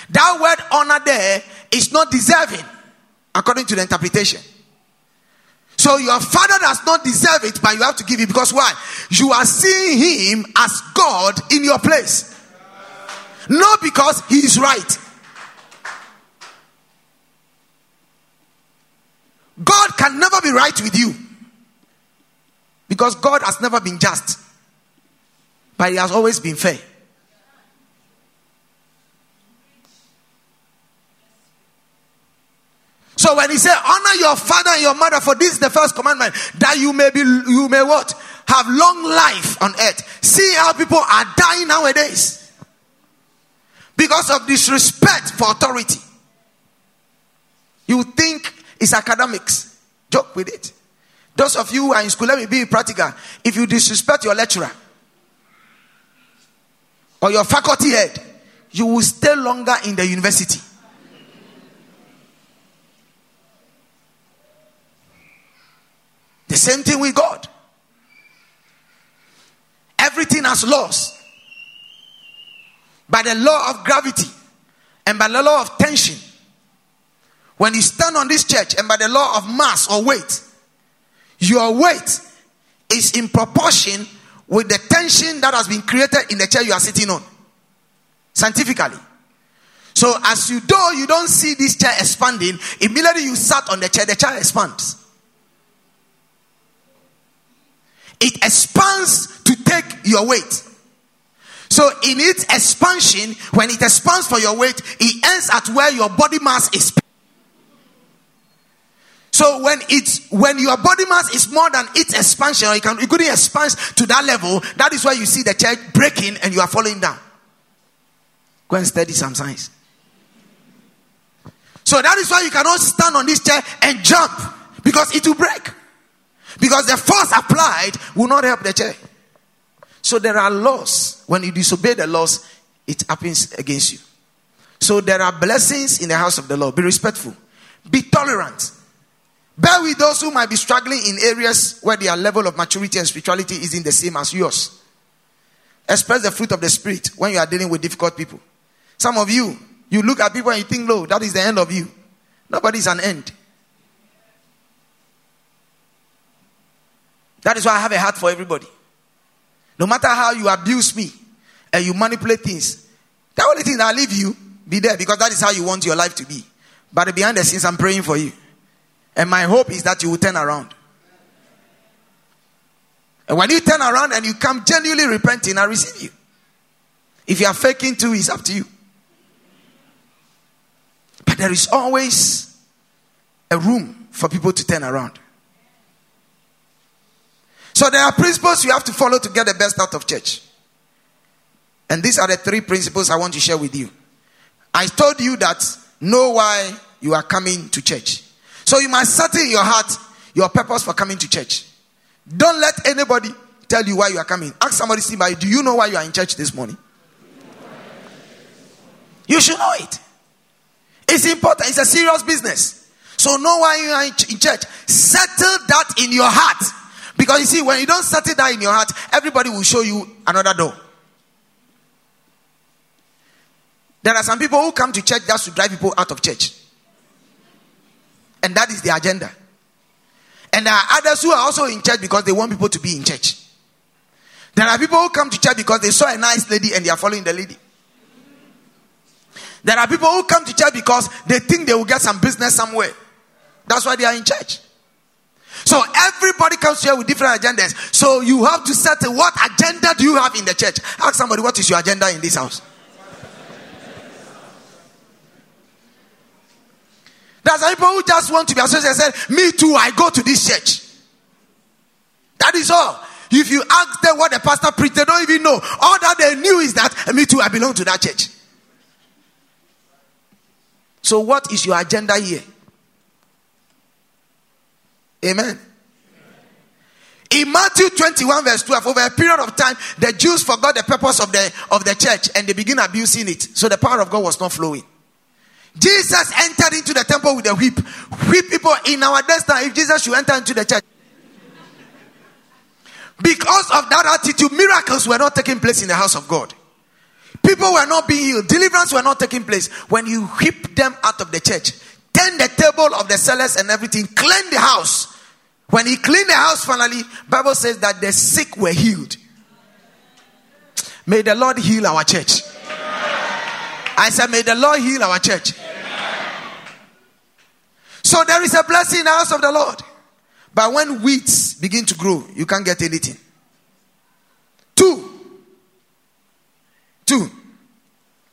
[0.09, 2.63] That word honor there is not deserving,
[3.35, 4.39] according to the interpretation.
[5.77, 8.73] So your father does not deserve it, but you have to give it because why?
[9.09, 9.97] You are seeing
[10.37, 12.33] him as God in your place.
[13.49, 14.99] Not because he is right.
[19.63, 21.13] God can never be right with you
[22.87, 24.39] because God has never been just,
[25.77, 26.79] but He has always been fair.
[33.17, 35.95] So when he said, honor your father and your mother, for this is the first
[35.95, 38.13] commandment, that you may be, you may what?
[38.47, 40.23] Have long life on earth.
[40.23, 42.49] See how people are dying nowadays
[43.97, 45.99] because of disrespect for authority.
[47.87, 49.76] You think it's academics.
[50.09, 50.71] Joke with it.
[51.35, 53.11] Those of you who are in school, let me be practical.
[53.43, 54.71] If you disrespect your lecturer
[57.21, 58.19] or your faculty head,
[58.71, 60.59] you will stay longer in the university.
[66.47, 67.47] The same thing with God.
[69.99, 71.13] Everything has laws.
[73.09, 74.27] By the law of gravity
[75.05, 76.17] and by the law of tension.
[77.57, 80.43] When you stand on this church and by the law of mass or weight,
[81.39, 82.21] your weight
[82.91, 84.05] is in proportion
[84.47, 87.21] with the tension that has been created in the chair you are sitting on.
[88.33, 88.97] Scientifically.
[89.93, 93.89] So as you do, you don't see this chair expanding, immediately you sat on the
[93.89, 95.03] chair, the chair expands.
[98.19, 100.63] It expands to take your weight.
[101.69, 106.09] So in its expansion, when it expands for your weight, it ends at where your
[106.09, 106.93] body mass is.
[109.31, 113.07] So when it's when your body mass is more than its expansion, you can you
[113.07, 116.61] couldn't expand to that level, that is why you see the chair breaking and you
[116.61, 117.17] are falling down.
[118.67, 119.69] Go and study some science.
[121.83, 124.31] So that is why you cannot stand on this chair and jump
[124.83, 125.71] because it will break.
[126.59, 128.93] Because the force applied will not help the chair.
[130.01, 131.23] So there are laws.
[131.27, 132.45] When you disobey the laws,
[132.87, 133.99] it happens against you.
[134.79, 136.75] So there are blessings in the house of the Lord.
[136.75, 137.35] Be respectful.
[137.89, 138.71] Be tolerant.
[139.57, 143.07] Bear with those who might be struggling in areas where their level of maturity and
[143.07, 144.81] spirituality isn't the same as yours.
[145.89, 148.39] Express the fruit of the Spirit when you are dealing with difficult people.
[148.97, 149.57] Some of you,
[149.89, 151.89] you look at people and you think, no, that is the end of you.
[152.49, 153.31] Nobody is an end.
[157.41, 158.67] That is why I have a heart for everybody.
[159.79, 161.11] No matter how you abuse me
[161.71, 162.87] and you manipulate things,
[163.35, 164.35] the only thing I leave you
[164.67, 166.43] Be there because that is how you want your life to be.
[166.91, 168.31] But behind the scenes, I'm praying for you.
[169.17, 170.73] And my hope is that you will turn around.
[173.27, 176.09] And when you turn around and you come genuinely repenting, I receive you.
[177.25, 178.63] If you are faking too, it's up to you.
[181.25, 182.57] But there is always
[183.49, 185.19] a room for people to turn around.
[187.73, 190.41] So there are principles you have to follow to get the best out of church.
[191.89, 193.89] And these are the three principles I want to share with you.
[194.73, 195.63] I told you that
[195.99, 198.26] know why you are coming to church.
[198.67, 199.97] So you must settle in your heart
[200.33, 201.65] your purpose for coming to church.
[202.27, 203.29] Don't let anybody
[203.65, 204.51] tell you why you are coming.
[204.59, 206.77] Ask somebody, see by do you know why you are in church this morning?
[209.25, 209.99] You should know it.
[211.07, 211.69] It's important.
[211.69, 212.91] It's a serious business.
[213.15, 214.65] So know why you are in church.
[214.85, 216.61] Settle that in your heart.
[217.17, 220.05] Because you see, when you don't settle that in your heart, everybody will show you
[220.27, 220.73] another door.
[224.03, 226.56] There are some people who come to church just to drive people out of church.
[228.43, 229.31] And that is the agenda.
[230.53, 232.95] And there are others who are also in church because they want people to be
[232.95, 233.43] in church.
[234.55, 236.89] There are people who come to church because they saw a nice lady and they
[236.89, 237.55] are following the lady.
[239.63, 242.55] There are people who come to church because they think they will get some business
[242.55, 242.91] somewhere.
[243.67, 244.59] That's why they are in church.
[245.65, 247.93] So everybody comes here with different agendas.
[247.93, 250.79] So you have to settle what agenda do you have in the church?
[250.99, 252.61] Ask somebody what is your agenda in this house?
[257.47, 260.21] There's some people who just want to be associated say, Me too, I go to
[260.21, 260.83] this church.
[262.39, 263.01] That is all.
[263.31, 265.53] If you ask them what the pastor preached, they don't even know.
[265.53, 268.27] All that they knew is that, Me too, I belong to that church.
[271.01, 272.43] So, what is your agenda here?
[275.23, 275.57] Amen.
[277.31, 281.21] In Matthew 21, verse 12, over a period of time, the Jews forgot the purpose
[281.21, 283.41] of the, of the church and they begin abusing it.
[283.41, 284.83] So the power of God was not flowing.
[285.79, 287.77] Jesus entered into the temple with a whip.
[288.29, 289.67] Whip people in our destiny.
[289.67, 290.83] If Jesus should enter into the church.
[293.21, 296.53] Because of that attitude, miracles were not taking place in the house of God.
[297.45, 298.47] People were not being healed.
[298.47, 299.67] Deliverance were not taking place.
[299.89, 301.71] When you whip them out of the church,
[302.13, 305.15] turn the table of the sellers and everything, clean the house.
[305.69, 309.17] When he cleaned the house finally, Bible says that the sick were healed.
[311.05, 312.41] May the Lord heal our church.
[313.99, 315.53] I said, may the Lord heal our church.
[318.07, 319.81] So there is a blessing in the house of the Lord.
[320.55, 323.17] But when weeds begin to grow, you can't get anything.
[324.73, 325.09] Two.
[327.05, 327.29] Two.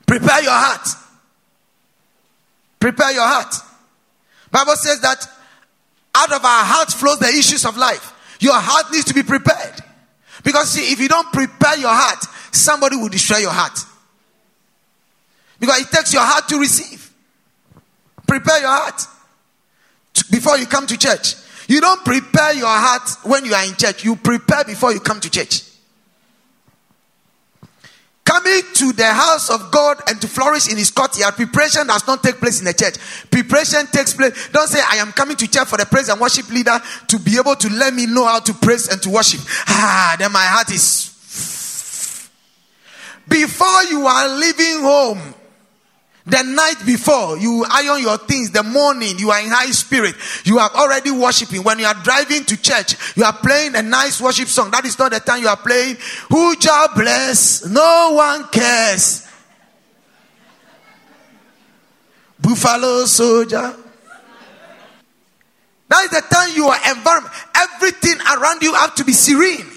[0.07, 0.87] Prepare your heart.
[2.79, 3.53] Prepare your heart.
[4.53, 5.27] Bible says that
[6.15, 8.37] out of our heart flows the issues of life.
[8.39, 9.81] Your heart needs to be prepared.
[10.45, 13.77] Because see, if you don't prepare your heart, somebody will destroy your heart.
[15.59, 17.13] Because it takes your heart to receive.
[18.25, 19.09] Prepare your heart
[20.31, 21.35] before you come to church.
[21.69, 24.05] You don't prepare your heart when you are in church.
[24.05, 25.63] You prepare before you come to church.
[28.25, 32.23] Coming to the house of God and to flourish in his courtyard, preparation does not
[32.23, 32.97] take place in the church.
[33.31, 34.49] Preparation takes place.
[34.49, 37.37] Don't say, I am coming to church for the praise and worship leader to be
[37.37, 39.41] able to let me know how to praise and to worship.
[39.69, 41.11] Ah, then my heart is.
[43.29, 45.35] Before you are leaving home,
[46.27, 48.51] the night before, you iron your things.
[48.51, 50.15] The morning, you are in high spirit.
[50.45, 51.63] You are already worshiping.
[51.63, 54.71] When you are driving to church, you are playing a nice worship song.
[54.71, 55.97] That is not the time you are playing.
[56.31, 57.67] Who shall bless?
[57.67, 59.29] No one cares.
[62.41, 63.77] Buffalo soldier.
[65.89, 67.35] That is the time you are environment.
[67.55, 69.74] Everything around you have to be serene.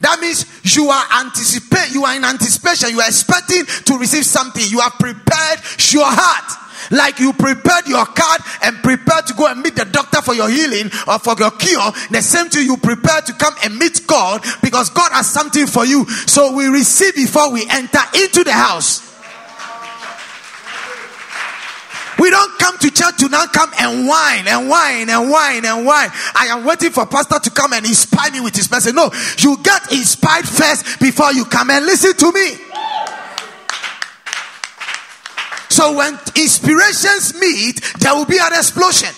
[0.00, 0.44] That means
[0.76, 4.62] you are anticipate, you are in anticipation, you are expecting to receive something.
[4.66, 6.62] You have prepared your heart.
[6.90, 10.48] Like you prepared your card and prepared to go and meet the doctor for your
[10.48, 11.90] healing or for your cure.
[12.10, 15.84] The same thing you prepare to come and meet God because God has something for
[15.84, 16.06] you.
[16.26, 19.05] So we receive before we enter into the house.
[22.18, 25.86] We don't come to church to now come and whine and whine and whine and
[25.86, 26.10] whine.
[26.34, 28.94] I am waiting for pastor to come and inspire me with his message.
[28.94, 32.56] No, you get inspired first before you come and listen to me.
[35.68, 39.10] So when inspirations meet, there will be an explosion.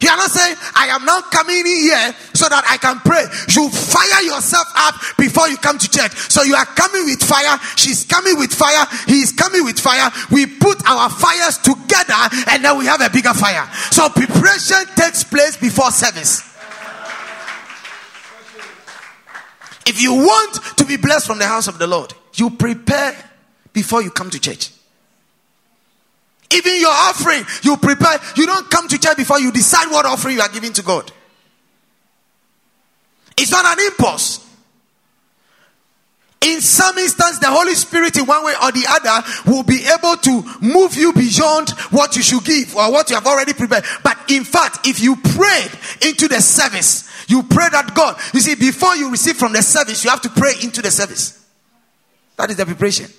[0.00, 3.26] You are not saying, I am now coming in here so that I can pray.
[3.50, 6.14] You fire yourself up before you come to church.
[6.30, 7.58] So you are coming with fire.
[7.74, 8.86] She's coming with fire.
[9.06, 10.10] He is coming with fire.
[10.30, 12.14] We put our fires together
[12.46, 13.68] and then we have a bigger fire.
[13.90, 16.46] So preparation takes place before service.
[19.84, 23.16] If you want to be blessed from the house of the Lord, you prepare
[23.72, 24.70] before you come to church.
[26.52, 28.18] Even your offering, you prepare.
[28.36, 31.10] You don't come to church before you decide what offering you are giving to God.
[33.36, 34.46] It's not an impulse.
[36.40, 40.16] In some instance, the Holy Spirit, in one way or the other, will be able
[40.16, 43.84] to move you beyond what you should give or what you have already prepared.
[44.04, 45.70] But in fact, if you prayed
[46.06, 50.04] into the service, you pray that God, you see, before you receive from the service,
[50.04, 51.44] you have to pray into the service.
[52.36, 53.10] That is the preparation.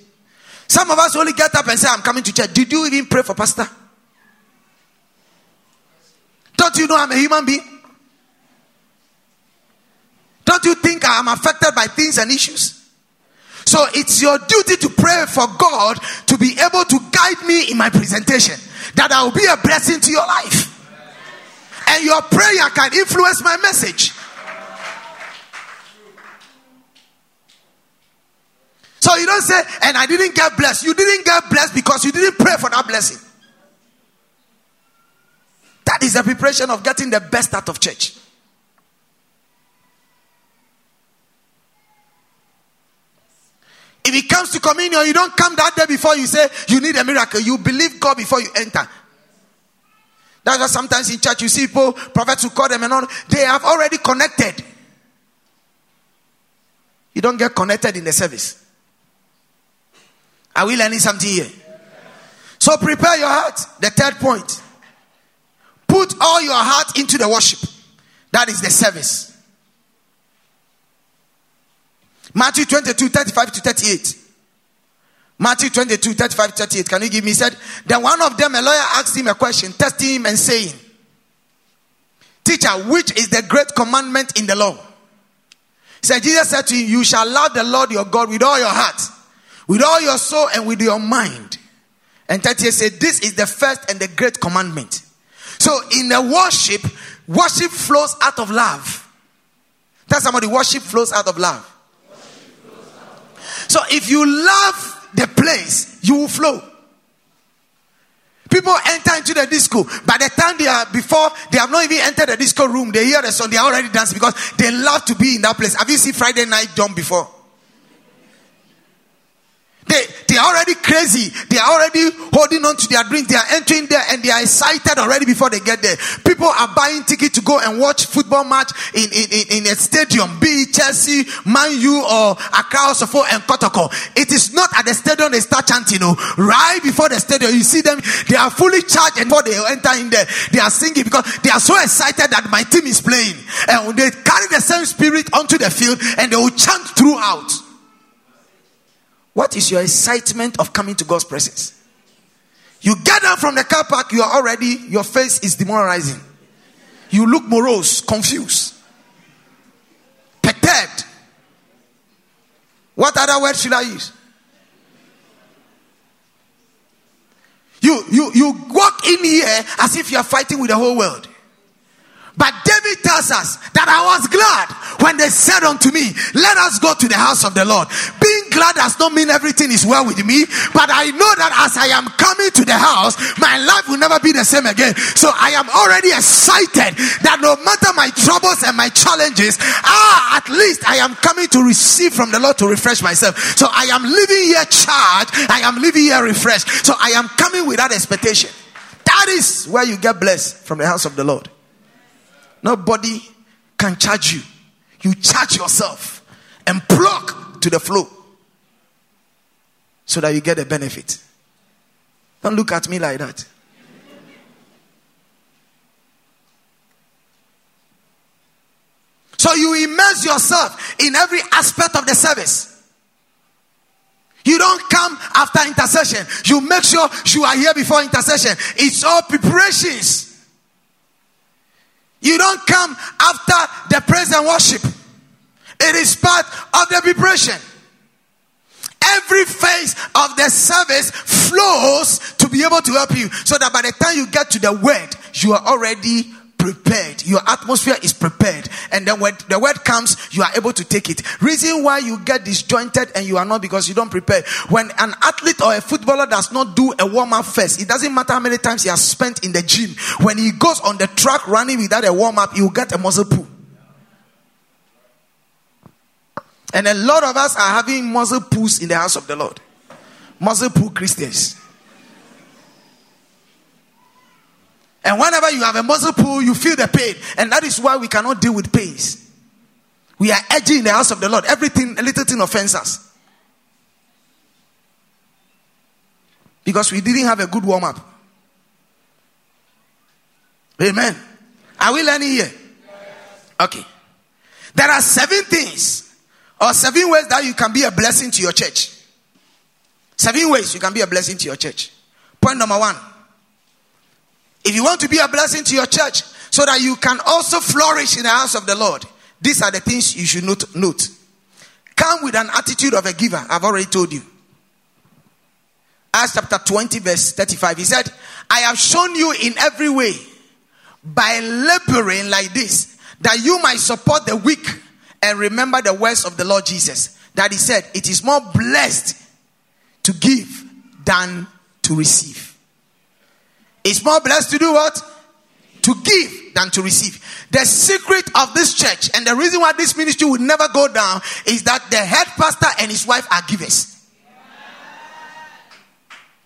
[0.69, 2.53] Some of us only get up and say, I'm coming to church.
[2.53, 3.67] Did you even pray for pastor?
[6.55, 7.81] Don't you know I'm a human being?
[10.45, 12.75] Don't you think I am affected by things and issues?
[13.65, 15.97] So it's your duty to pray for God
[16.27, 18.55] to be able to guide me in my presentation,
[18.95, 20.75] that I will be a blessing to your life.
[21.87, 24.13] And your prayer can influence my message.
[29.09, 30.83] So you don't say, and I didn't get blessed.
[30.83, 33.17] You didn't get blessed because you didn't pray for that blessing.
[35.85, 38.15] That is the preparation of getting the best out of church.
[44.05, 46.95] If it comes to communion, you don't come that day before you say you need
[46.95, 47.39] a miracle.
[47.39, 48.87] You believe God before you enter.
[50.43, 53.39] That's why sometimes in church you see people, prophets who call them and all, they
[53.39, 54.63] have already connected.
[57.15, 58.68] You don't get connected in the service.
[60.55, 61.47] Are we learning something here?
[62.59, 63.57] So prepare your heart.
[63.79, 64.61] The third point.
[65.87, 67.67] Put all your heart into the worship.
[68.31, 69.35] That is the service.
[72.33, 74.15] Matthew 22, 35 to 38.
[75.39, 76.89] Matthew 22, 35 to 38.
[76.89, 77.31] Can you give me?
[77.31, 80.37] He said, Then one of them, a lawyer, asked him a question, testing him and
[80.37, 80.73] saying,
[82.43, 84.73] Teacher, which is the great commandment in the law?
[84.73, 88.59] He said, Jesus said to him, You shall love the Lord your God with all
[88.59, 89.01] your heart,
[89.69, 91.59] with all your soul, and with your mind.
[92.27, 95.03] And 38 said, This is the first and the great commandment.
[95.59, 96.81] So in the worship,
[97.27, 99.07] worship flows out of love.
[100.07, 101.63] Tell somebody, worship flows out of love.
[103.67, 106.63] So if you love the place, you will flow.
[108.49, 109.83] People enter into the disco.
[109.83, 113.05] By the time they are before they have not even entered the disco room, they
[113.05, 115.75] hear the song, they are already dancing because they love to be in that place.
[115.75, 117.27] Have you seen Friday night jump before?
[119.89, 121.33] They, they are already crazy.
[121.49, 123.27] They are already holding on to their drink.
[123.27, 125.97] They are entering there and they are excited already before they get there.
[126.23, 129.73] People are buying tickets to go and watch football match in, in, in, in a
[129.73, 133.89] stadium, be it Chelsea, Man U, or Accra, Osofo, and Kotoko.
[134.15, 135.99] It is not at the stadium they start chanting.
[135.99, 139.41] You know, right before the stadium, you see them, they are fully charged and before
[139.41, 142.85] they enter in there, they are singing because they are so excited that my team
[142.85, 143.41] is playing.
[143.67, 147.68] And they carry the same spirit onto the field and they will chant throughout.
[149.33, 151.81] What is your excitement of coming to God's presence?
[152.81, 156.19] You get out from the car park, you are already, your face is demoralizing.
[157.09, 158.75] You look morose, confused,
[160.41, 161.05] perturbed.
[162.95, 164.11] What other word should I use?
[167.81, 171.28] You, you, you walk in here as if you are fighting with the whole world.
[172.39, 174.71] But David tells us that I was glad
[175.03, 177.91] when they said unto me, Let us go to the house of the Lord.
[178.23, 181.75] Being glad does not mean everything is well with me, but I know that as
[181.75, 184.95] I am coming to the house, my life will never be the same again.
[185.19, 186.95] So I am already excited
[187.27, 191.59] that no matter my troubles and my challenges, ah, at least I am coming to
[191.59, 193.35] receive from the Lord to refresh myself.
[193.59, 196.87] So I am living here charged, I am living here refreshed.
[196.87, 198.49] So I am coming with that expectation.
[199.03, 201.49] That is where you get blessed from the house of the Lord.
[202.61, 203.21] Nobody
[203.77, 204.41] can charge you.
[205.01, 206.25] You charge yourself
[206.67, 208.07] and plug to the flow
[210.05, 211.21] so that you get a benefit.
[212.41, 213.45] Don't look at me like that.
[219.37, 222.83] So you immerse yourself in every aspect of the service.
[224.43, 226.25] You don't come after intercession.
[226.45, 228.57] You make sure you are here before intercession.
[228.77, 230.28] It's all preparations.
[232.21, 234.83] You don't come after the praise and worship.
[235.81, 237.55] It is part of the preparation.
[239.01, 243.81] Every phase of the service flows to be able to help you so that by
[243.81, 247.25] the time you get to the word, you are already prepared.
[247.25, 248.69] Your atmosphere is prepared.
[248.91, 251.41] And then when the word comes, you are able to take it.
[251.41, 254.43] Reason why you get disjointed and you are not because you don't prepare.
[254.69, 258.13] When an athlete or a footballer does not do a warm up first, it doesn't
[258.13, 259.95] matter how many times he has spent in the gym.
[260.21, 262.97] When he goes on the track running without a warm up, he will get a
[262.97, 263.47] muscle pull.
[266.73, 269.59] And a lot of us are having muscle pulls in the house of the Lord.
[270.39, 271.55] muscle pull Christians.
[275.03, 277.15] And whenever you have a muscle pull, you feel the pain.
[277.37, 279.29] And that is why we cannot deal with pains.
[280.17, 281.45] We are edgy in the house of the Lord.
[281.45, 283.09] Everything, a little thing offends us.
[286.65, 287.97] Because we didn't have a good warm up.
[290.81, 291.15] Amen.
[291.79, 292.51] Are we learning here?
[293.59, 293.83] Okay.
[294.75, 296.15] There are seven things
[296.61, 298.95] or seven ways that you can be a blessing to your church.
[300.17, 301.91] Seven ways you can be a blessing to your church.
[302.41, 302.95] Point number one.
[304.63, 307.59] If you want to be a blessing to your church so that you can also
[307.59, 309.05] flourish in the house of the Lord,
[309.41, 310.75] these are the things you should note.
[310.75, 311.07] note.
[311.95, 313.43] Come with an attitude of a giver.
[313.49, 314.21] I've already told you.
[316.13, 317.77] Acts chapter 20, verse 35.
[317.77, 318.11] He said,
[318.49, 320.13] I have shown you in every way
[321.03, 324.65] by laboring like this that you might support the weak
[325.21, 327.17] and remember the words of the Lord Jesus.
[327.35, 329.15] That he said, It is more blessed
[330.03, 330.63] to give
[331.05, 331.47] than
[331.83, 332.48] to receive.
[333.89, 335.01] It's more blessed to do what?
[335.81, 337.25] To give than to receive.
[337.51, 341.21] The secret of this church and the reason why this ministry will never go down
[341.47, 343.95] is that the head pastor and his wife are givers.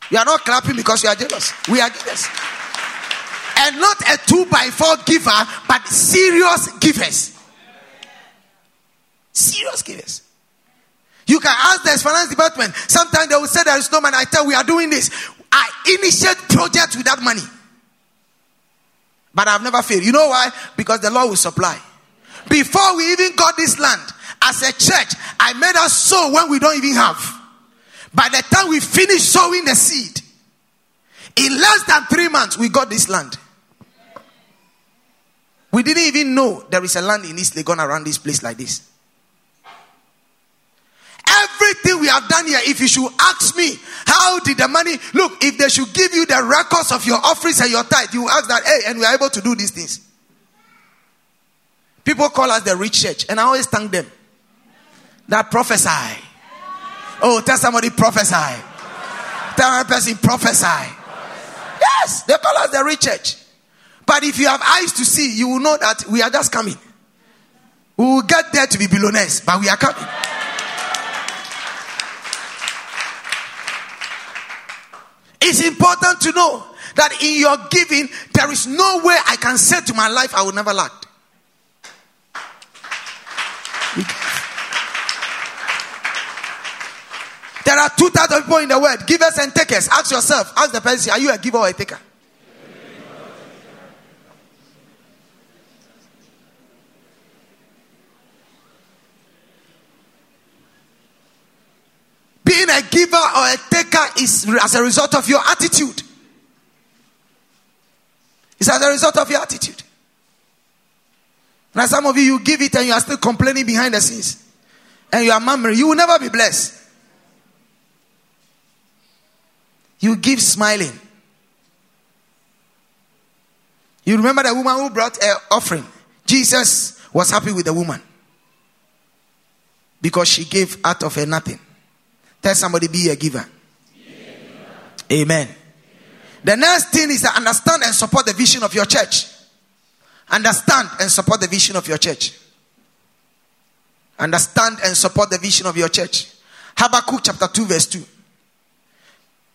[0.10, 1.52] You are not clapping because you are jealous.
[1.68, 2.28] We are givers.
[3.58, 5.32] And not a two by four giver,
[5.68, 7.38] but serious givers.
[9.34, 10.22] Serious givers.
[11.26, 12.76] You can ask the finance department.
[12.76, 14.16] Sometimes they will say there is no money.
[14.18, 15.10] I tell we are doing this.
[15.54, 17.44] I initiate projects with that money.
[19.36, 20.04] But I've never failed.
[20.04, 20.50] You know why?
[20.76, 21.80] Because the Lord will supply.
[22.50, 24.02] Before we even got this land,
[24.42, 27.42] as a church, I made us sow when we don't even have.
[28.14, 30.20] By the time we finished sowing the seed,
[31.36, 33.38] in less than three months, we got this land.
[35.72, 38.58] We didn't even know there is a land in East Legon around this place like
[38.58, 38.90] this.
[41.34, 43.76] Everything we have done here, if you should ask me,
[44.06, 45.44] how did the money look?
[45.44, 48.48] If they should give you the records of your offerings and your tithe, you ask
[48.50, 50.00] that, hey, and we are able to do these things.
[52.04, 54.06] People call us the rich church, and I always thank them.
[55.30, 56.22] That prophesy.
[57.22, 58.62] Oh, tell somebody prophesy.
[59.56, 60.94] Tell a person prophesy.
[61.80, 63.38] Yes, they call us the rich church.
[64.06, 66.78] But if you have eyes to see, you will know that we are just coming.
[67.96, 70.04] We will get there to be billionaires, but we are coming.
[75.46, 76.64] It's important to know
[76.96, 80.44] that in your giving, there is no way I can say to my life, I
[80.44, 80.92] will never lack.
[87.66, 89.88] There are two types of people in the world givers and takers.
[89.90, 92.00] Ask yourself, ask the person, are you a giver or a taker?
[102.54, 106.04] Being a giver or a taker is as a result of your attitude.
[108.60, 109.82] It's as a result of your attitude.
[111.74, 114.48] Now, some of you, you give it and you are still complaining behind the scenes.
[115.12, 115.80] And you are murmuring.
[115.80, 116.80] You will never be blessed.
[120.00, 120.94] You give smiling.
[124.06, 125.86] You remember the woman who brought an offering.
[126.28, 128.00] Jesus was happy with the woman
[130.00, 131.60] because she gave out of her nothing.
[132.44, 133.46] Tell somebody, be a giver.
[133.96, 135.48] Be Amen.
[135.48, 135.56] Amen.
[136.44, 139.28] The next thing is to understand and support the vision of your church.
[140.30, 142.38] Understand and support the vision of your church.
[144.20, 146.32] Understand and support the vision of your church.
[146.76, 148.04] Habakkuk chapter 2, verse 2.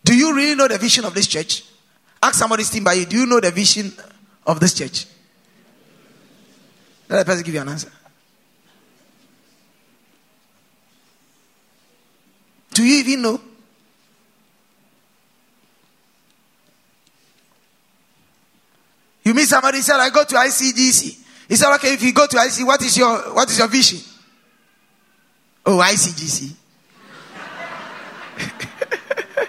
[0.05, 1.64] Do you really know the vision of this church?
[2.22, 3.93] Ask somebody sitting by you, do you know the vision
[4.47, 5.07] of this church?
[7.09, 7.93] Let the person give you an answer.
[12.79, 13.41] Do you even know?
[19.24, 21.18] You meet somebody said, I go to ICGC.
[21.49, 23.99] He said, okay, if you go to ICGC, what is your what is your vision?
[25.66, 26.53] Oh, ICGC.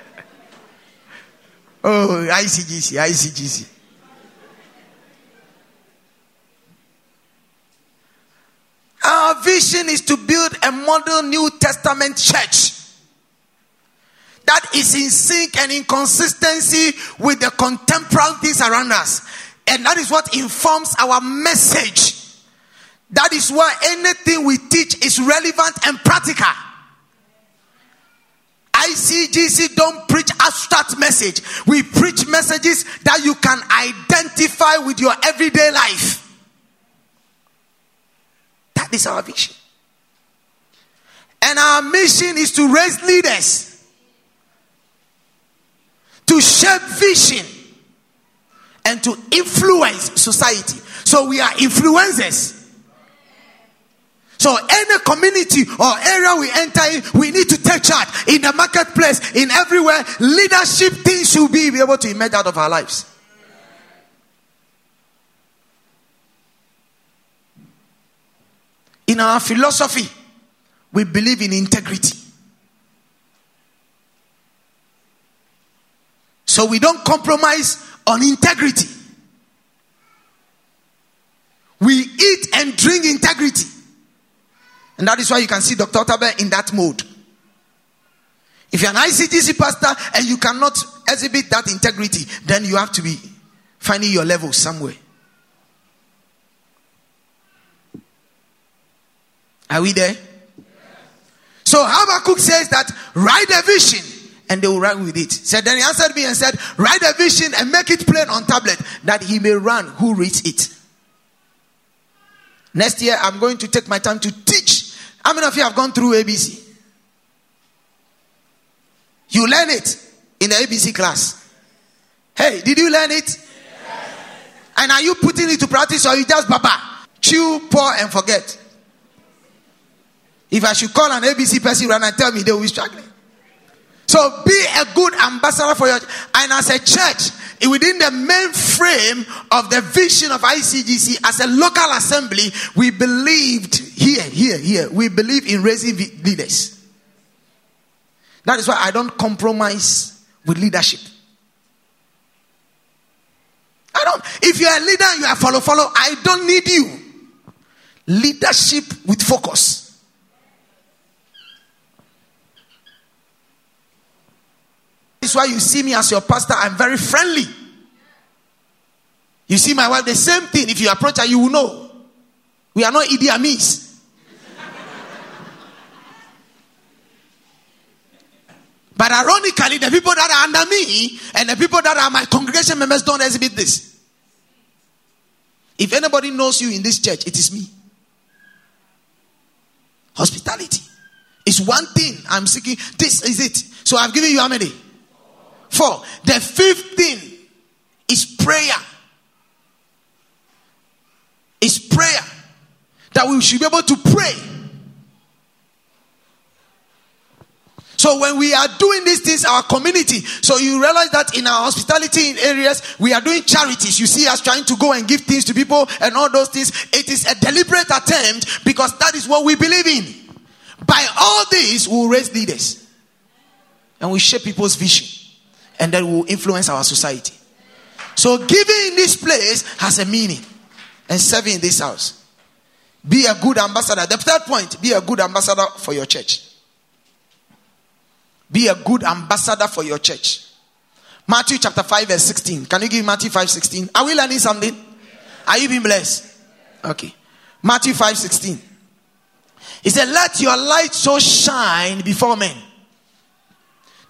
[1.84, 3.70] oh, ICGC, ICGC.
[9.04, 12.79] Our vision is to build a model New Testament church
[14.50, 19.22] that is in sync and in consistency with the contemporary things around us.
[19.68, 22.16] And that is what informs our message.
[23.12, 26.48] That is why anything we teach is relevant and practical.
[28.74, 31.42] ICGC don't preach abstract message.
[31.68, 36.26] We preach messages that you can identify with your everyday life.
[38.74, 39.54] That is our vision.
[41.44, 43.69] And our mission is to raise leaders
[46.30, 47.46] to shape vision
[48.86, 50.80] and to influence society.
[51.04, 52.56] So we are influencers.
[54.38, 58.08] So any community or area we enter in, we need to take charge.
[58.28, 62.70] In the marketplace, in everywhere, leadership things should be, able to emerge out of our
[62.70, 63.06] lives.
[69.08, 70.08] In our philosophy,
[70.94, 72.19] we believe in integrity.
[76.60, 78.90] So we don't compromise on integrity.
[81.80, 83.64] We eat and drink integrity.
[84.98, 86.00] And that is why you can see Dr.
[86.00, 87.02] Otabil in that mode.
[88.74, 89.88] If you're an ICGC pastor
[90.18, 93.16] and you cannot exhibit that integrity, then you have to be
[93.78, 94.96] finding your level somewhere.
[99.70, 100.18] Are we there?
[101.64, 104.19] So Habakkuk says that write a vision
[104.50, 105.32] and they will run with it.
[105.32, 108.46] Said then he answered me and said, Write a vision and make it plain on
[108.46, 110.76] tablet that he may run who reads it.
[112.74, 114.90] Next year I'm going to take my time to teach
[115.24, 116.64] how many of you have gone through ABC?
[119.30, 121.48] You learn it in the ABC class.
[122.36, 123.26] Hey, did you learn it?
[123.28, 123.48] Yes.
[124.78, 126.72] And are you putting it to practice or you just baba?
[127.22, 128.58] Chew, pour, and forget.
[130.50, 133.04] If I should call an ABC person and tell me they will be struggling.
[134.10, 136.00] So be a good ambassador for your
[136.34, 137.30] and as a church
[137.70, 142.46] within the main frame of the vision of ICGC as a local assembly,
[142.76, 144.90] we believed here, here, here.
[144.90, 146.84] We believe in raising leaders.
[148.46, 151.02] That is why I don't compromise with leadership.
[153.94, 154.24] I don't.
[154.42, 157.00] If you are a leader and you are follow follow, I don't need you.
[158.08, 159.90] Leadership with focus.
[165.19, 166.54] This is why you see me as your pastor.
[166.56, 167.44] I'm very friendly.
[169.48, 170.70] You see my wife, the same thing.
[170.70, 171.92] If you approach her, you will know.
[172.74, 173.88] We are not Idi Amins.
[178.96, 182.78] but ironically, the people that are under me and the people that are my congregation
[182.78, 184.00] members don't exhibit this.
[185.78, 187.66] If anybody knows you in this church, it is me.
[190.16, 190.82] Hospitality
[191.46, 192.76] is one thing I'm seeking.
[192.98, 193.58] This is it.
[193.88, 194.70] So I've given you how many?
[195.70, 196.02] Four.
[196.24, 197.20] The fifth thing
[198.10, 198.76] is prayer.
[201.62, 202.22] Is prayer.
[203.14, 204.34] That we should be able to pray.
[207.98, 211.64] So when we are doing these things, our community, so you realize that in our
[211.64, 214.00] hospitality in areas, we are doing charities.
[214.00, 216.72] You see us trying to go and give things to people and all those things.
[216.94, 220.06] It is a deliberate attempt because that is what we believe in.
[220.86, 222.88] By all this, we will raise leaders
[224.00, 225.19] and we shape people's vision
[225.80, 227.34] and that will influence our society.
[228.16, 230.44] So giving in this place has a meaning,
[231.08, 232.26] and serving in this house.
[233.08, 234.06] Be a good ambassador.
[234.06, 236.46] The third point: be a good ambassador for your church.
[238.52, 240.46] Be a good ambassador for your church.
[241.28, 242.66] Matthew chapter 5, verse 16.
[242.66, 243.90] Can you give Matthew 5 16?
[243.94, 244.76] Are we learning something?
[245.48, 246.38] Are you being blessed?
[246.84, 247.14] Okay.
[247.62, 248.60] Matthew 5 16.
[249.84, 252.58] He said, Let your light so shine before men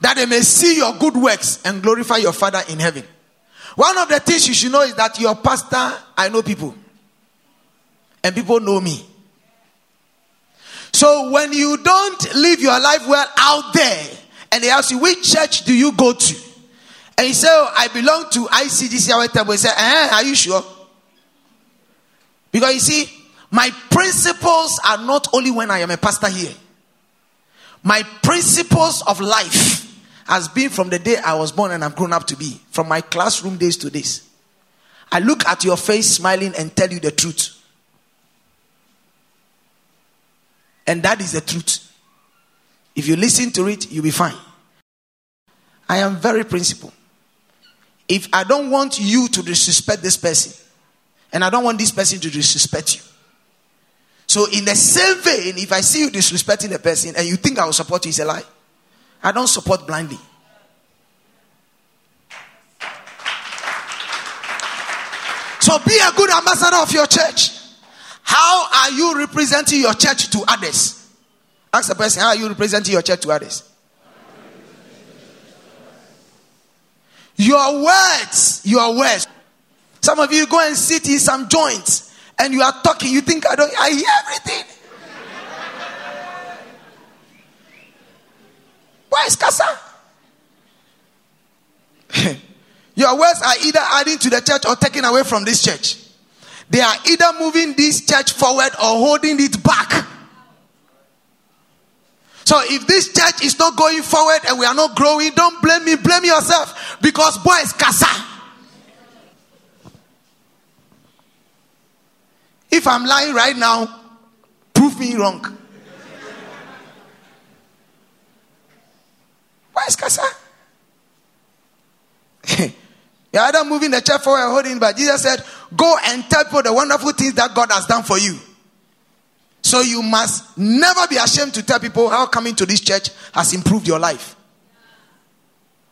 [0.01, 3.03] that they may see your good works and glorify your Father in heaven.
[3.75, 6.75] One of the things you should know is that your pastor, I know people,
[8.23, 9.05] and people know me.
[10.91, 14.07] So when you don't live your life well out there,
[14.51, 16.35] and they ask you, which church do you go to?
[17.17, 19.53] And you say, oh, I belong to ICGC Our Temple.
[19.53, 20.63] You say, eh, are you sure?
[22.51, 23.09] Because you see,
[23.51, 26.53] my principles are not only when I am a pastor here.
[27.83, 29.78] My principles of life
[30.29, 32.87] has been from the day I was born and I've grown up to be, from
[32.87, 34.29] my classroom days to this.
[35.11, 37.59] I look at your face smiling and tell you the truth.
[40.85, 41.91] And that is the truth.
[42.95, 44.35] If you listen to it, you'll be fine.
[45.87, 46.93] I am very principled.
[48.07, 50.53] If I don't want you to disrespect this person,
[51.33, 53.01] and I don't want this person to disrespect you.
[54.27, 57.57] So, in the same vein, if I see you disrespecting a person and you think
[57.57, 58.43] I will support you, it's a lie.
[59.21, 60.17] I don't support blindly.
[65.59, 67.51] So be a good ambassador of your church.
[68.23, 70.95] How are you representing your church to others?
[71.73, 73.63] Ask the person, how are you representing your church to others?
[77.35, 79.27] Your words, your words.
[80.01, 83.47] Some of you go and sit in some joints and you are talking, you think
[83.47, 84.78] I don't I hear everything.
[89.09, 89.63] Where is Casa?
[92.95, 95.97] Your words are either adding to the church or taking away from this church.
[96.69, 100.05] They are either moving this church forward or holding it back.
[102.45, 105.85] So if this church is not going forward and we are not growing, don't blame
[105.85, 108.07] me, blame yourself because boys casa.
[112.71, 114.01] If I'm lying right now,
[114.73, 115.58] prove me wrong.
[119.79, 120.21] Why is casa?
[123.31, 125.41] You're either moving the chair forward or holding but Jesus said,
[125.75, 128.37] Go and tell people the wonderful things that God has done for you.
[129.61, 133.53] So you must never be ashamed to tell people how coming to this church has
[133.53, 134.35] improved your life.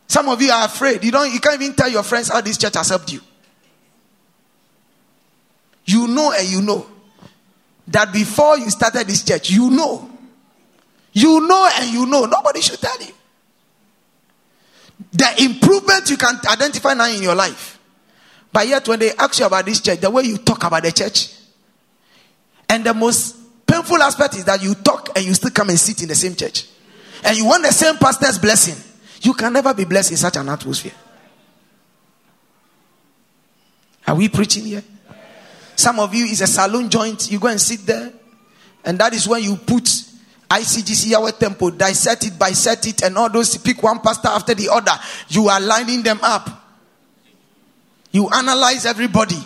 [0.08, 1.04] Some of you are afraid.
[1.06, 3.22] You don't you can't even tell your friends how this church has helped you.
[5.86, 6.88] You know and you know
[7.88, 10.10] that before you started this church, you know.
[11.14, 12.26] You know and you know.
[12.26, 13.14] Nobody should tell you.
[15.14, 17.80] The improvement you can identify now in your life.
[18.52, 20.92] But yet, when they ask you about this church, the way you talk about the
[20.92, 21.34] church,
[22.70, 23.36] and the most
[23.68, 26.36] painful aspect is that you talk and you still come and sit in the same
[26.36, 26.68] church,
[27.24, 28.76] and you want the same pastor's blessing.
[29.22, 30.94] You can never be blessed in such an atmosphere.
[34.08, 34.84] Are we preaching here?
[35.76, 37.32] Some of you is a saloon joint.
[37.32, 38.12] You go and sit there,
[38.84, 39.88] and that is when you put
[40.50, 44.70] ICGC our temple, dissect it, bisect it, and all those pick one pastor after the
[44.70, 44.92] other.
[45.28, 46.50] You are lining them up.
[48.12, 49.38] You analyze everybody.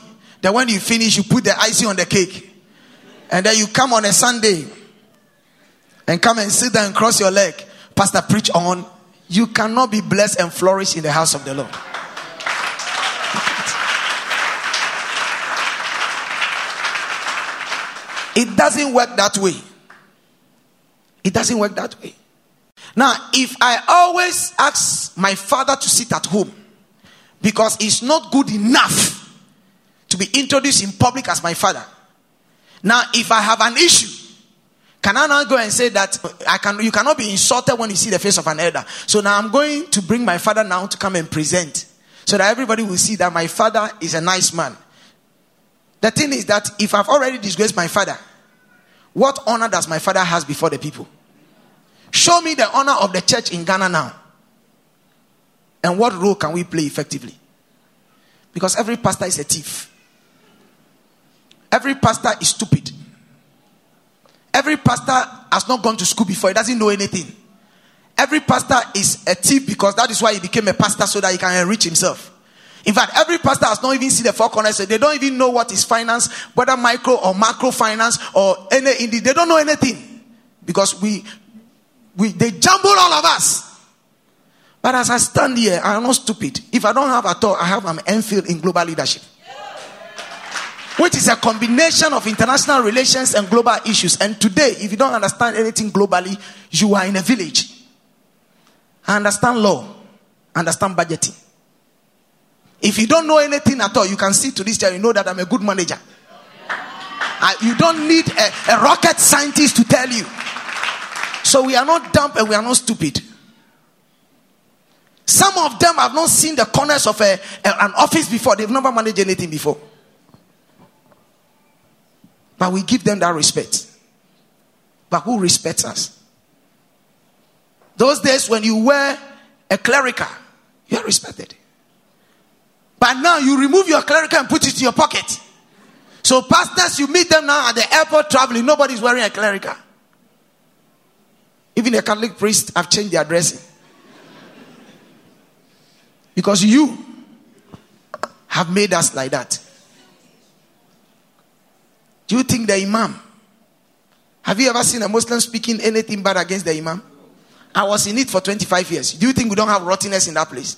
[0.41, 2.49] Then when you finish, you put the icing on the cake.
[3.31, 4.65] And then you come on a Sunday
[6.07, 7.55] and come and sit there and cross your leg.
[7.95, 8.85] Pastor, preach on.
[9.27, 11.69] You cannot be blessed and flourish in the house of the Lord.
[18.35, 19.55] It doesn't work that way.
[21.23, 22.15] It doesn't work that way.
[22.95, 26.51] Now, if I always ask my father to sit at home
[27.41, 29.21] because it's not good enough
[30.09, 31.83] to be introduced in public as my father.
[32.83, 34.09] Now, if I have an issue,
[35.01, 36.17] can I now go and say that
[36.47, 38.85] I can you cannot be insulted when you see the face of an elder?
[39.07, 41.85] So now I'm going to bring my father now to come and present
[42.25, 44.77] so that everybody will see that my father is a nice man.
[46.01, 48.17] The thing is that if I've already disgraced my father,
[49.13, 51.07] what honor does my father has before the people?
[52.11, 54.13] Show me the honor of the church in Ghana now.
[55.83, 57.33] And what role can we play effectively?
[58.53, 59.91] Because every pastor is a thief.
[61.71, 62.91] Every pastor is stupid.
[64.53, 67.35] Every pastor has not gone to school before, he doesn't know anything.
[68.17, 71.31] Every pastor is a thief because that is why he became a pastor so that
[71.31, 72.30] he can enrich himself.
[72.85, 74.77] In fact, every pastor has not even seen the four corners.
[74.77, 79.05] They don't even know what is finance, whether micro or macro finance or any.
[79.05, 80.23] They don't know anything
[80.65, 81.23] because we,
[82.17, 83.69] we they jumble all of us.
[84.81, 86.59] But as I stand here, I am not stupid.
[86.71, 89.21] If I don't have a all, I have an MPhil in global leadership,
[90.97, 94.17] which is a combination of international relations and global issues.
[94.19, 96.35] And today, if you don't understand anything globally,
[96.71, 97.71] you are in a village.
[99.07, 99.87] I understand law,
[100.55, 101.37] understand budgeting.
[102.81, 105.13] If you don't know anything at all, you can see to this day, you know
[105.13, 105.99] that I'm a good manager.
[107.61, 110.25] You don't need a, a rocket scientist to tell you.
[111.43, 113.21] So we are not dumb and we are not stupid.
[115.25, 118.55] Some of them have not seen the corners of a, a, an office before.
[118.55, 119.77] They've never managed anything before.
[122.57, 123.87] But we give them that respect.
[125.09, 126.19] But who respects us?
[127.97, 129.17] Those days when you were
[129.69, 130.27] a clerical,
[130.87, 131.55] you are respected.
[133.01, 135.25] But now you remove your clerical and put it in your pocket.
[136.21, 138.63] So pastors, you meet them now at the airport traveling.
[138.63, 139.73] Nobody's wearing a clerical.
[141.75, 143.59] Even the Catholic priests have changed their dressing.
[146.35, 146.95] Because you
[148.45, 149.57] have made us like that.
[152.27, 153.19] Do you think the Imam?
[154.43, 157.01] Have you ever seen a Muslim speaking anything bad against the Imam?
[157.73, 159.13] I was in it for 25 years.
[159.13, 160.77] Do you think we don't have rottenness in that place?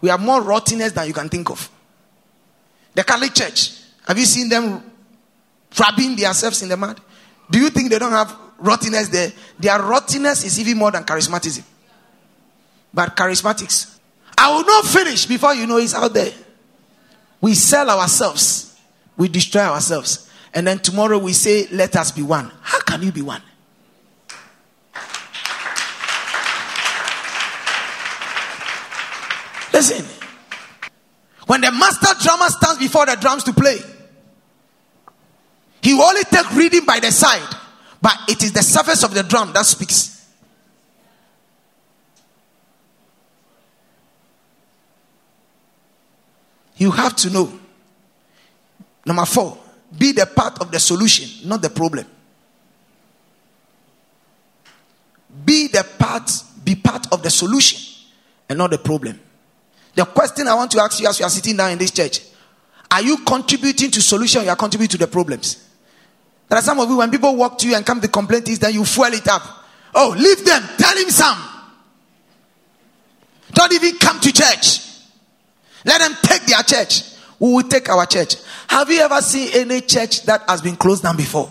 [0.00, 1.68] We have more rottenness than you can think of.
[2.94, 3.72] The Catholic Church,
[4.06, 4.82] have you seen them
[5.78, 7.00] rubbing themselves in the mud?
[7.50, 9.32] Do you think they don't have rottenness there?
[9.58, 11.64] Their rottenness is even more than charismatism.
[12.92, 13.98] But charismatics,
[14.36, 16.32] I will not finish before you know it's out there.
[17.40, 18.76] We sell ourselves,
[19.16, 22.50] we destroy ourselves, and then tomorrow we say, Let us be one.
[22.60, 23.42] How can you be one?
[29.80, 30.04] Listen.
[31.46, 33.78] When the master drummer stands before the drums to play,
[35.82, 37.48] he will only take reading by the side,
[38.02, 40.28] but it is the surface of the drum that speaks.
[46.76, 47.50] You have to know.
[49.06, 49.56] Number four,
[49.96, 52.04] be the part of the solution, not the problem.
[55.42, 56.30] Be the part,
[56.62, 57.80] be part of the solution
[58.46, 59.18] and not the problem.
[59.94, 62.20] The question I want to ask you as you are sitting down in this church
[62.90, 64.42] are you contributing to solution?
[64.42, 65.68] You are contributing to the problems.
[66.48, 68.58] There are some of you when people walk to you and come to complaint is
[68.58, 69.42] then you fuel it up.
[69.94, 70.62] Oh, leave them.
[70.76, 71.38] Tell him some.
[73.52, 74.80] Don't even come to church.
[75.84, 77.02] Let them take their church.
[77.38, 78.36] We will take our church.
[78.68, 81.50] Have you ever seen any church that has been closed down before?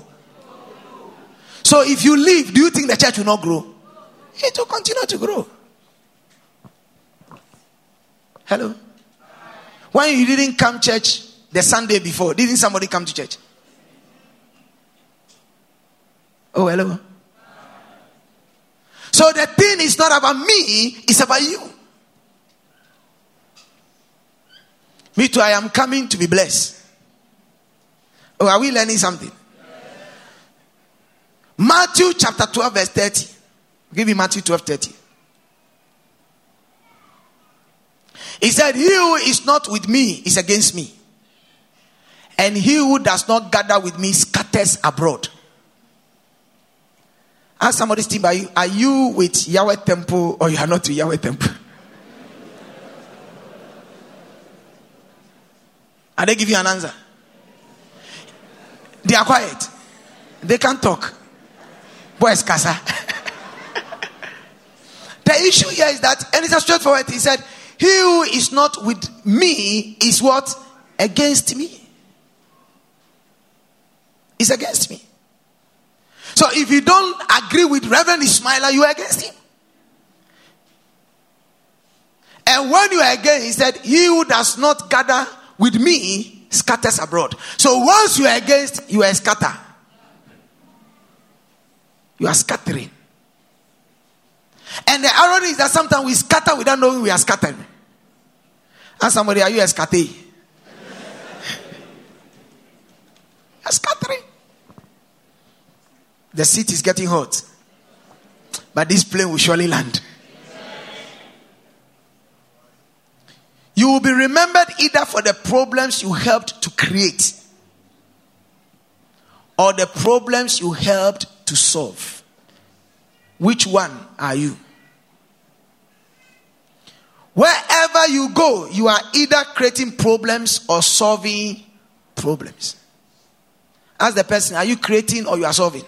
[1.64, 3.66] So if you leave, do you think the church will not grow?
[4.36, 5.48] It will continue to grow.
[8.50, 8.74] Hello?
[9.92, 11.22] When you didn't come church
[11.52, 13.38] the Sunday before, didn't somebody come to church?
[16.56, 16.98] Oh, hello.
[19.12, 21.62] So the thing is not about me, it's about you.
[25.16, 26.84] Me too, I am coming to be blessed.
[28.40, 29.32] Oh, are we learning something?
[31.56, 33.28] Matthew chapter 12, verse 30.
[33.94, 34.99] Give me Matthew 12, 30.
[38.42, 40.94] He said, He who is not with me is against me.
[42.38, 45.28] And he who does not gather with me scatters abroad.
[47.60, 50.96] Ask somebody sitting by you, are you with Yahweh temple or you are not with
[50.96, 51.52] Yahweh temple?
[56.18, 56.94] Are they give you an answer?
[59.04, 59.68] They are quiet.
[60.42, 61.14] They can't talk.
[62.18, 62.80] Boys, casa.
[65.26, 67.10] the issue here is that, and it's a straightforward.
[67.10, 67.44] He said,
[67.80, 70.54] He who is not with me is what?
[71.00, 71.82] Against me.
[74.38, 75.02] Is against me.
[76.36, 79.34] So if you don't agree with Reverend Ismaila, you are against him.
[82.46, 85.26] And when you are against, he said, He who does not gather
[85.58, 87.36] with me scatters abroad.
[87.58, 89.54] So once you are against, you are scatter.
[92.18, 92.90] You are scattering.
[94.88, 97.66] And the irony is that sometimes we scatter without knowing we are scattering.
[99.02, 100.10] Ask somebody, are you a scattering.
[106.34, 107.42] The seat is getting hot.
[108.74, 110.02] But this plane will surely land.
[113.76, 117.34] You will be remembered either for the problems you helped to create
[119.58, 122.24] or the problems you helped to solve.
[123.38, 124.58] Which one are you?
[127.40, 131.64] Wherever you go, you are either creating problems or solving
[132.14, 132.76] problems.
[133.98, 135.86] Ask the person, are you creating or you are solving?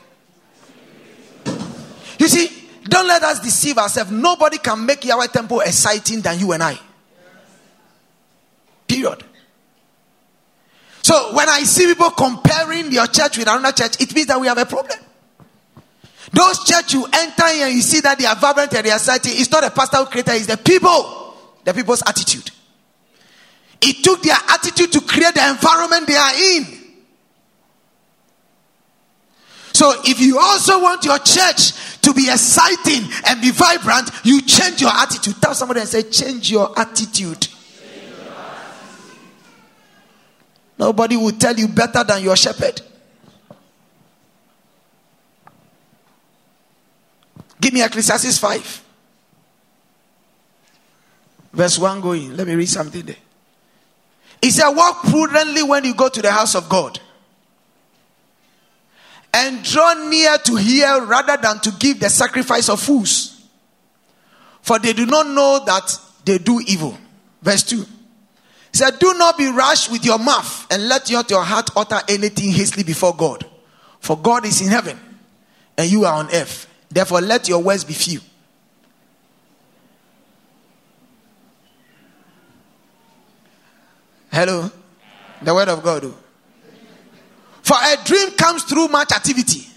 [2.17, 2.47] You see,
[2.83, 4.11] don't let us deceive ourselves.
[4.11, 6.79] Nobody can make Yahweh Temple exciting than you and I.
[8.87, 9.21] Period.
[11.01, 14.47] So when I see people comparing your church with another church, it means that we
[14.47, 14.99] have a problem.
[16.31, 19.33] Those church you enter and you see that they are vibrant and they are exciting.
[19.35, 21.17] It's not the pastor who created, it's the people.
[21.63, 22.51] The people's attitude.
[23.81, 26.65] It took their attitude to create the environment they are in.
[29.73, 34.81] So if you also want your church to be exciting and be vibrant, you change
[34.81, 35.35] your attitude.
[35.41, 37.47] Tell somebody and say, change your attitude.
[40.77, 42.81] Nobody will tell you better than your shepherd.
[47.59, 48.83] Give me Ecclesiastes 5.
[51.53, 52.37] Verse 1 going.
[52.37, 53.15] Let me read something there.
[54.41, 56.99] He said, Walk prudently when you go to the house of God
[59.33, 63.41] and draw near to hear rather than to give the sacrifice of fools.
[64.61, 66.97] For they do not know that they do evil.
[67.41, 67.77] Verse 2.
[67.77, 71.99] He said, Do not be rash with your mouth and let not your heart utter
[72.07, 73.45] anything hastily before God.
[73.99, 74.99] For God is in heaven
[75.77, 76.67] and you are on earth.
[76.89, 78.19] Therefore, let your words be few.
[84.31, 84.71] Hello?
[85.41, 86.13] The word of God.
[87.61, 89.67] For a dream comes through much activity,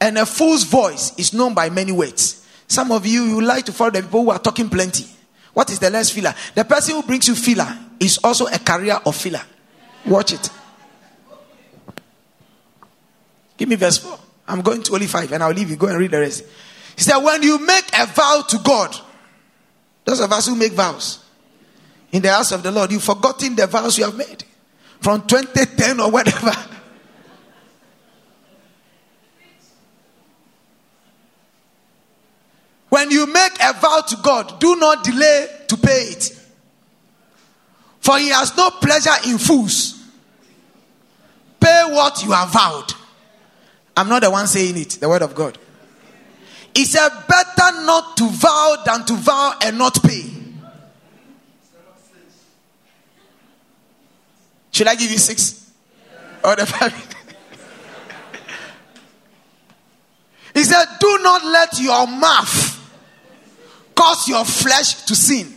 [0.00, 2.46] and a fool's voice is known by many words.
[2.66, 5.06] Some of you, you like to follow the people who are talking plenty.
[5.52, 6.34] What is the less filler?
[6.54, 9.42] The person who brings you filler is also a carrier of filler.
[10.06, 10.50] Watch it.
[13.56, 14.18] Give me verse 4.
[14.48, 15.76] I'm going to only 5 and I'll leave you.
[15.76, 16.44] Go and read the rest.
[16.96, 18.94] He said, When you make a vow to God,
[20.04, 21.23] those of us who make vows
[22.14, 24.44] in the house of the Lord, you've forgotten the vows you have made
[25.00, 26.52] from 2010 or whatever.
[32.88, 36.40] When you make a vow to God, do not delay to pay it.
[37.98, 40.00] For he has no pleasure in fools.
[41.58, 42.94] Pay what you have vowed.
[43.96, 45.58] I'm not the one saying it, the word of God.
[46.72, 50.43] He said, Better not to vow than to vow and not pay.
[54.74, 55.70] Should I give you six?
[56.42, 56.92] Or the five?
[60.52, 62.72] he said, Do not let your mouth
[63.94, 65.54] cause your flesh to sin,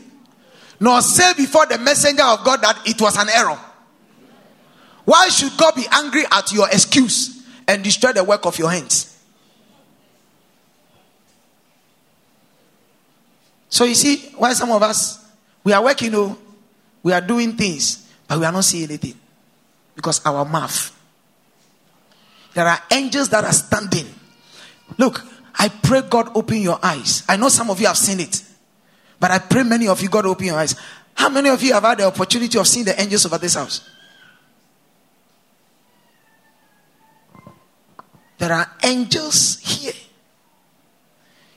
[0.80, 3.60] nor say before the messenger of God that it was an error.
[5.04, 9.20] Why should God be angry at your excuse and destroy the work of your hands?
[13.70, 15.26] So you see, why some of us
[15.64, 16.38] we are working, oh,
[17.02, 19.16] we are doing things, but we are not seeing anything
[19.96, 20.94] because our mouth.
[22.54, 24.08] There are angels that are standing.
[24.98, 25.24] Look,
[25.56, 27.24] I pray God open your eyes.
[27.28, 28.44] I know some of you have seen it,
[29.20, 30.76] but I pray many of you God open your eyes.
[31.14, 33.90] How many of you have had the opportunity of seeing the angels over this house?
[38.38, 39.94] There are angels here.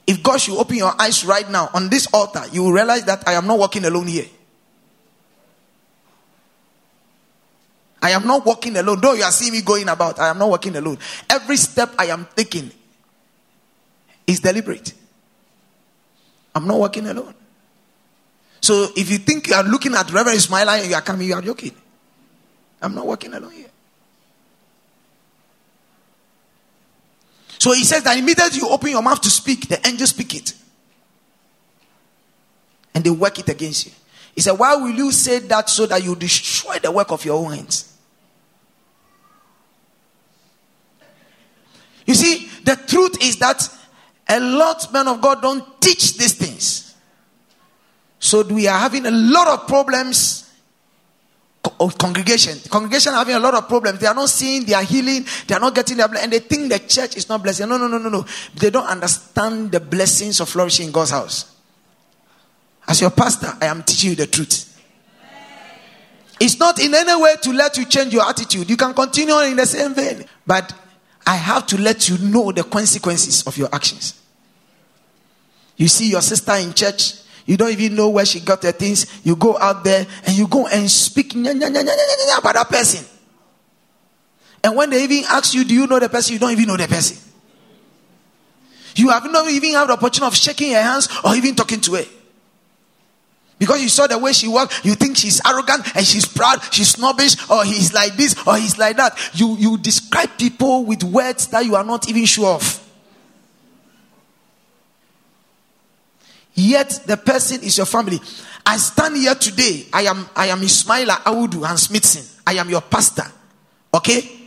[0.07, 3.29] If God should open your eyes right now on this altar, you will realize that
[3.29, 4.27] I am not walking alone here.
[8.03, 9.01] I am not walking alone.
[9.01, 10.99] Though you are seeing me going about, I am not walking alone.
[11.29, 12.71] Every step I am taking
[14.27, 14.95] is deliberate.
[16.55, 17.35] I'm not walking alone.
[18.61, 21.35] So if you think you are looking at Reverend Ismaila and you are coming, you
[21.35, 21.75] are joking.
[22.81, 23.67] I'm not walking alone here.
[27.59, 30.55] So he says that immediately you open your mouth to speak, the angels speak it.
[32.95, 33.93] And they work it against you.
[34.35, 37.37] He said, Why will you say that so that you destroy the work of your
[37.37, 37.90] own hands?
[42.11, 43.69] You see, the truth is that
[44.29, 46.97] a lot men of God don't teach these things.
[48.19, 50.51] So we are having a lot of problems
[51.79, 52.59] of congregation.
[52.69, 54.01] Congregation having a lot of problems.
[54.01, 56.73] They are not seeing, they are healing, they are not getting their and they think
[56.73, 57.69] the church is not blessing.
[57.69, 58.27] No, no, no, no, no.
[58.57, 61.55] They don't understand the blessings of flourishing in God's house.
[62.89, 64.67] As your pastor, I am teaching you the truth.
[66.41, 68.69] It's not in any way to let you change your attitude.
[68.69, 70.25] You can continue in the same vein.
[70.45, 70.75] But
[71.31, 74.21] I have to let you know the consequences of your actions.
[75.77, 77.15] You see your sister in church,
[77.47, 79.07] you don't even know where she got her things.
[79.25, 83.07] You go out there and you go and speak about that person.
[84.65, 86.33] And when they even ask you, Do you know the person?
[86.33, 87.17] You don't even know the person.
[88.97, 91.95] You have not even had the opportunity of shaking her hands or even talking to
[91.95, 92.05] her.
[93.61, 96.89] Because you saw the way she walked, you think she's arrogant and she's proud, she's
[96.89, 99.19] snobbish, or he's like this, or he's like that.
[99.35, 102.89] You, you describe people with words that you are not even sure of.
[106.55, 108.19] Yet the person is your family.
[108.65, 109.85] I stand here today.
[109.93, 112.25] I am I am Ismaila Awudu and Smithson.
[112.47, 113.25] I am your pastor.
[113.93, 114.39] Okay?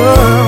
[0.00, 0.47] oh.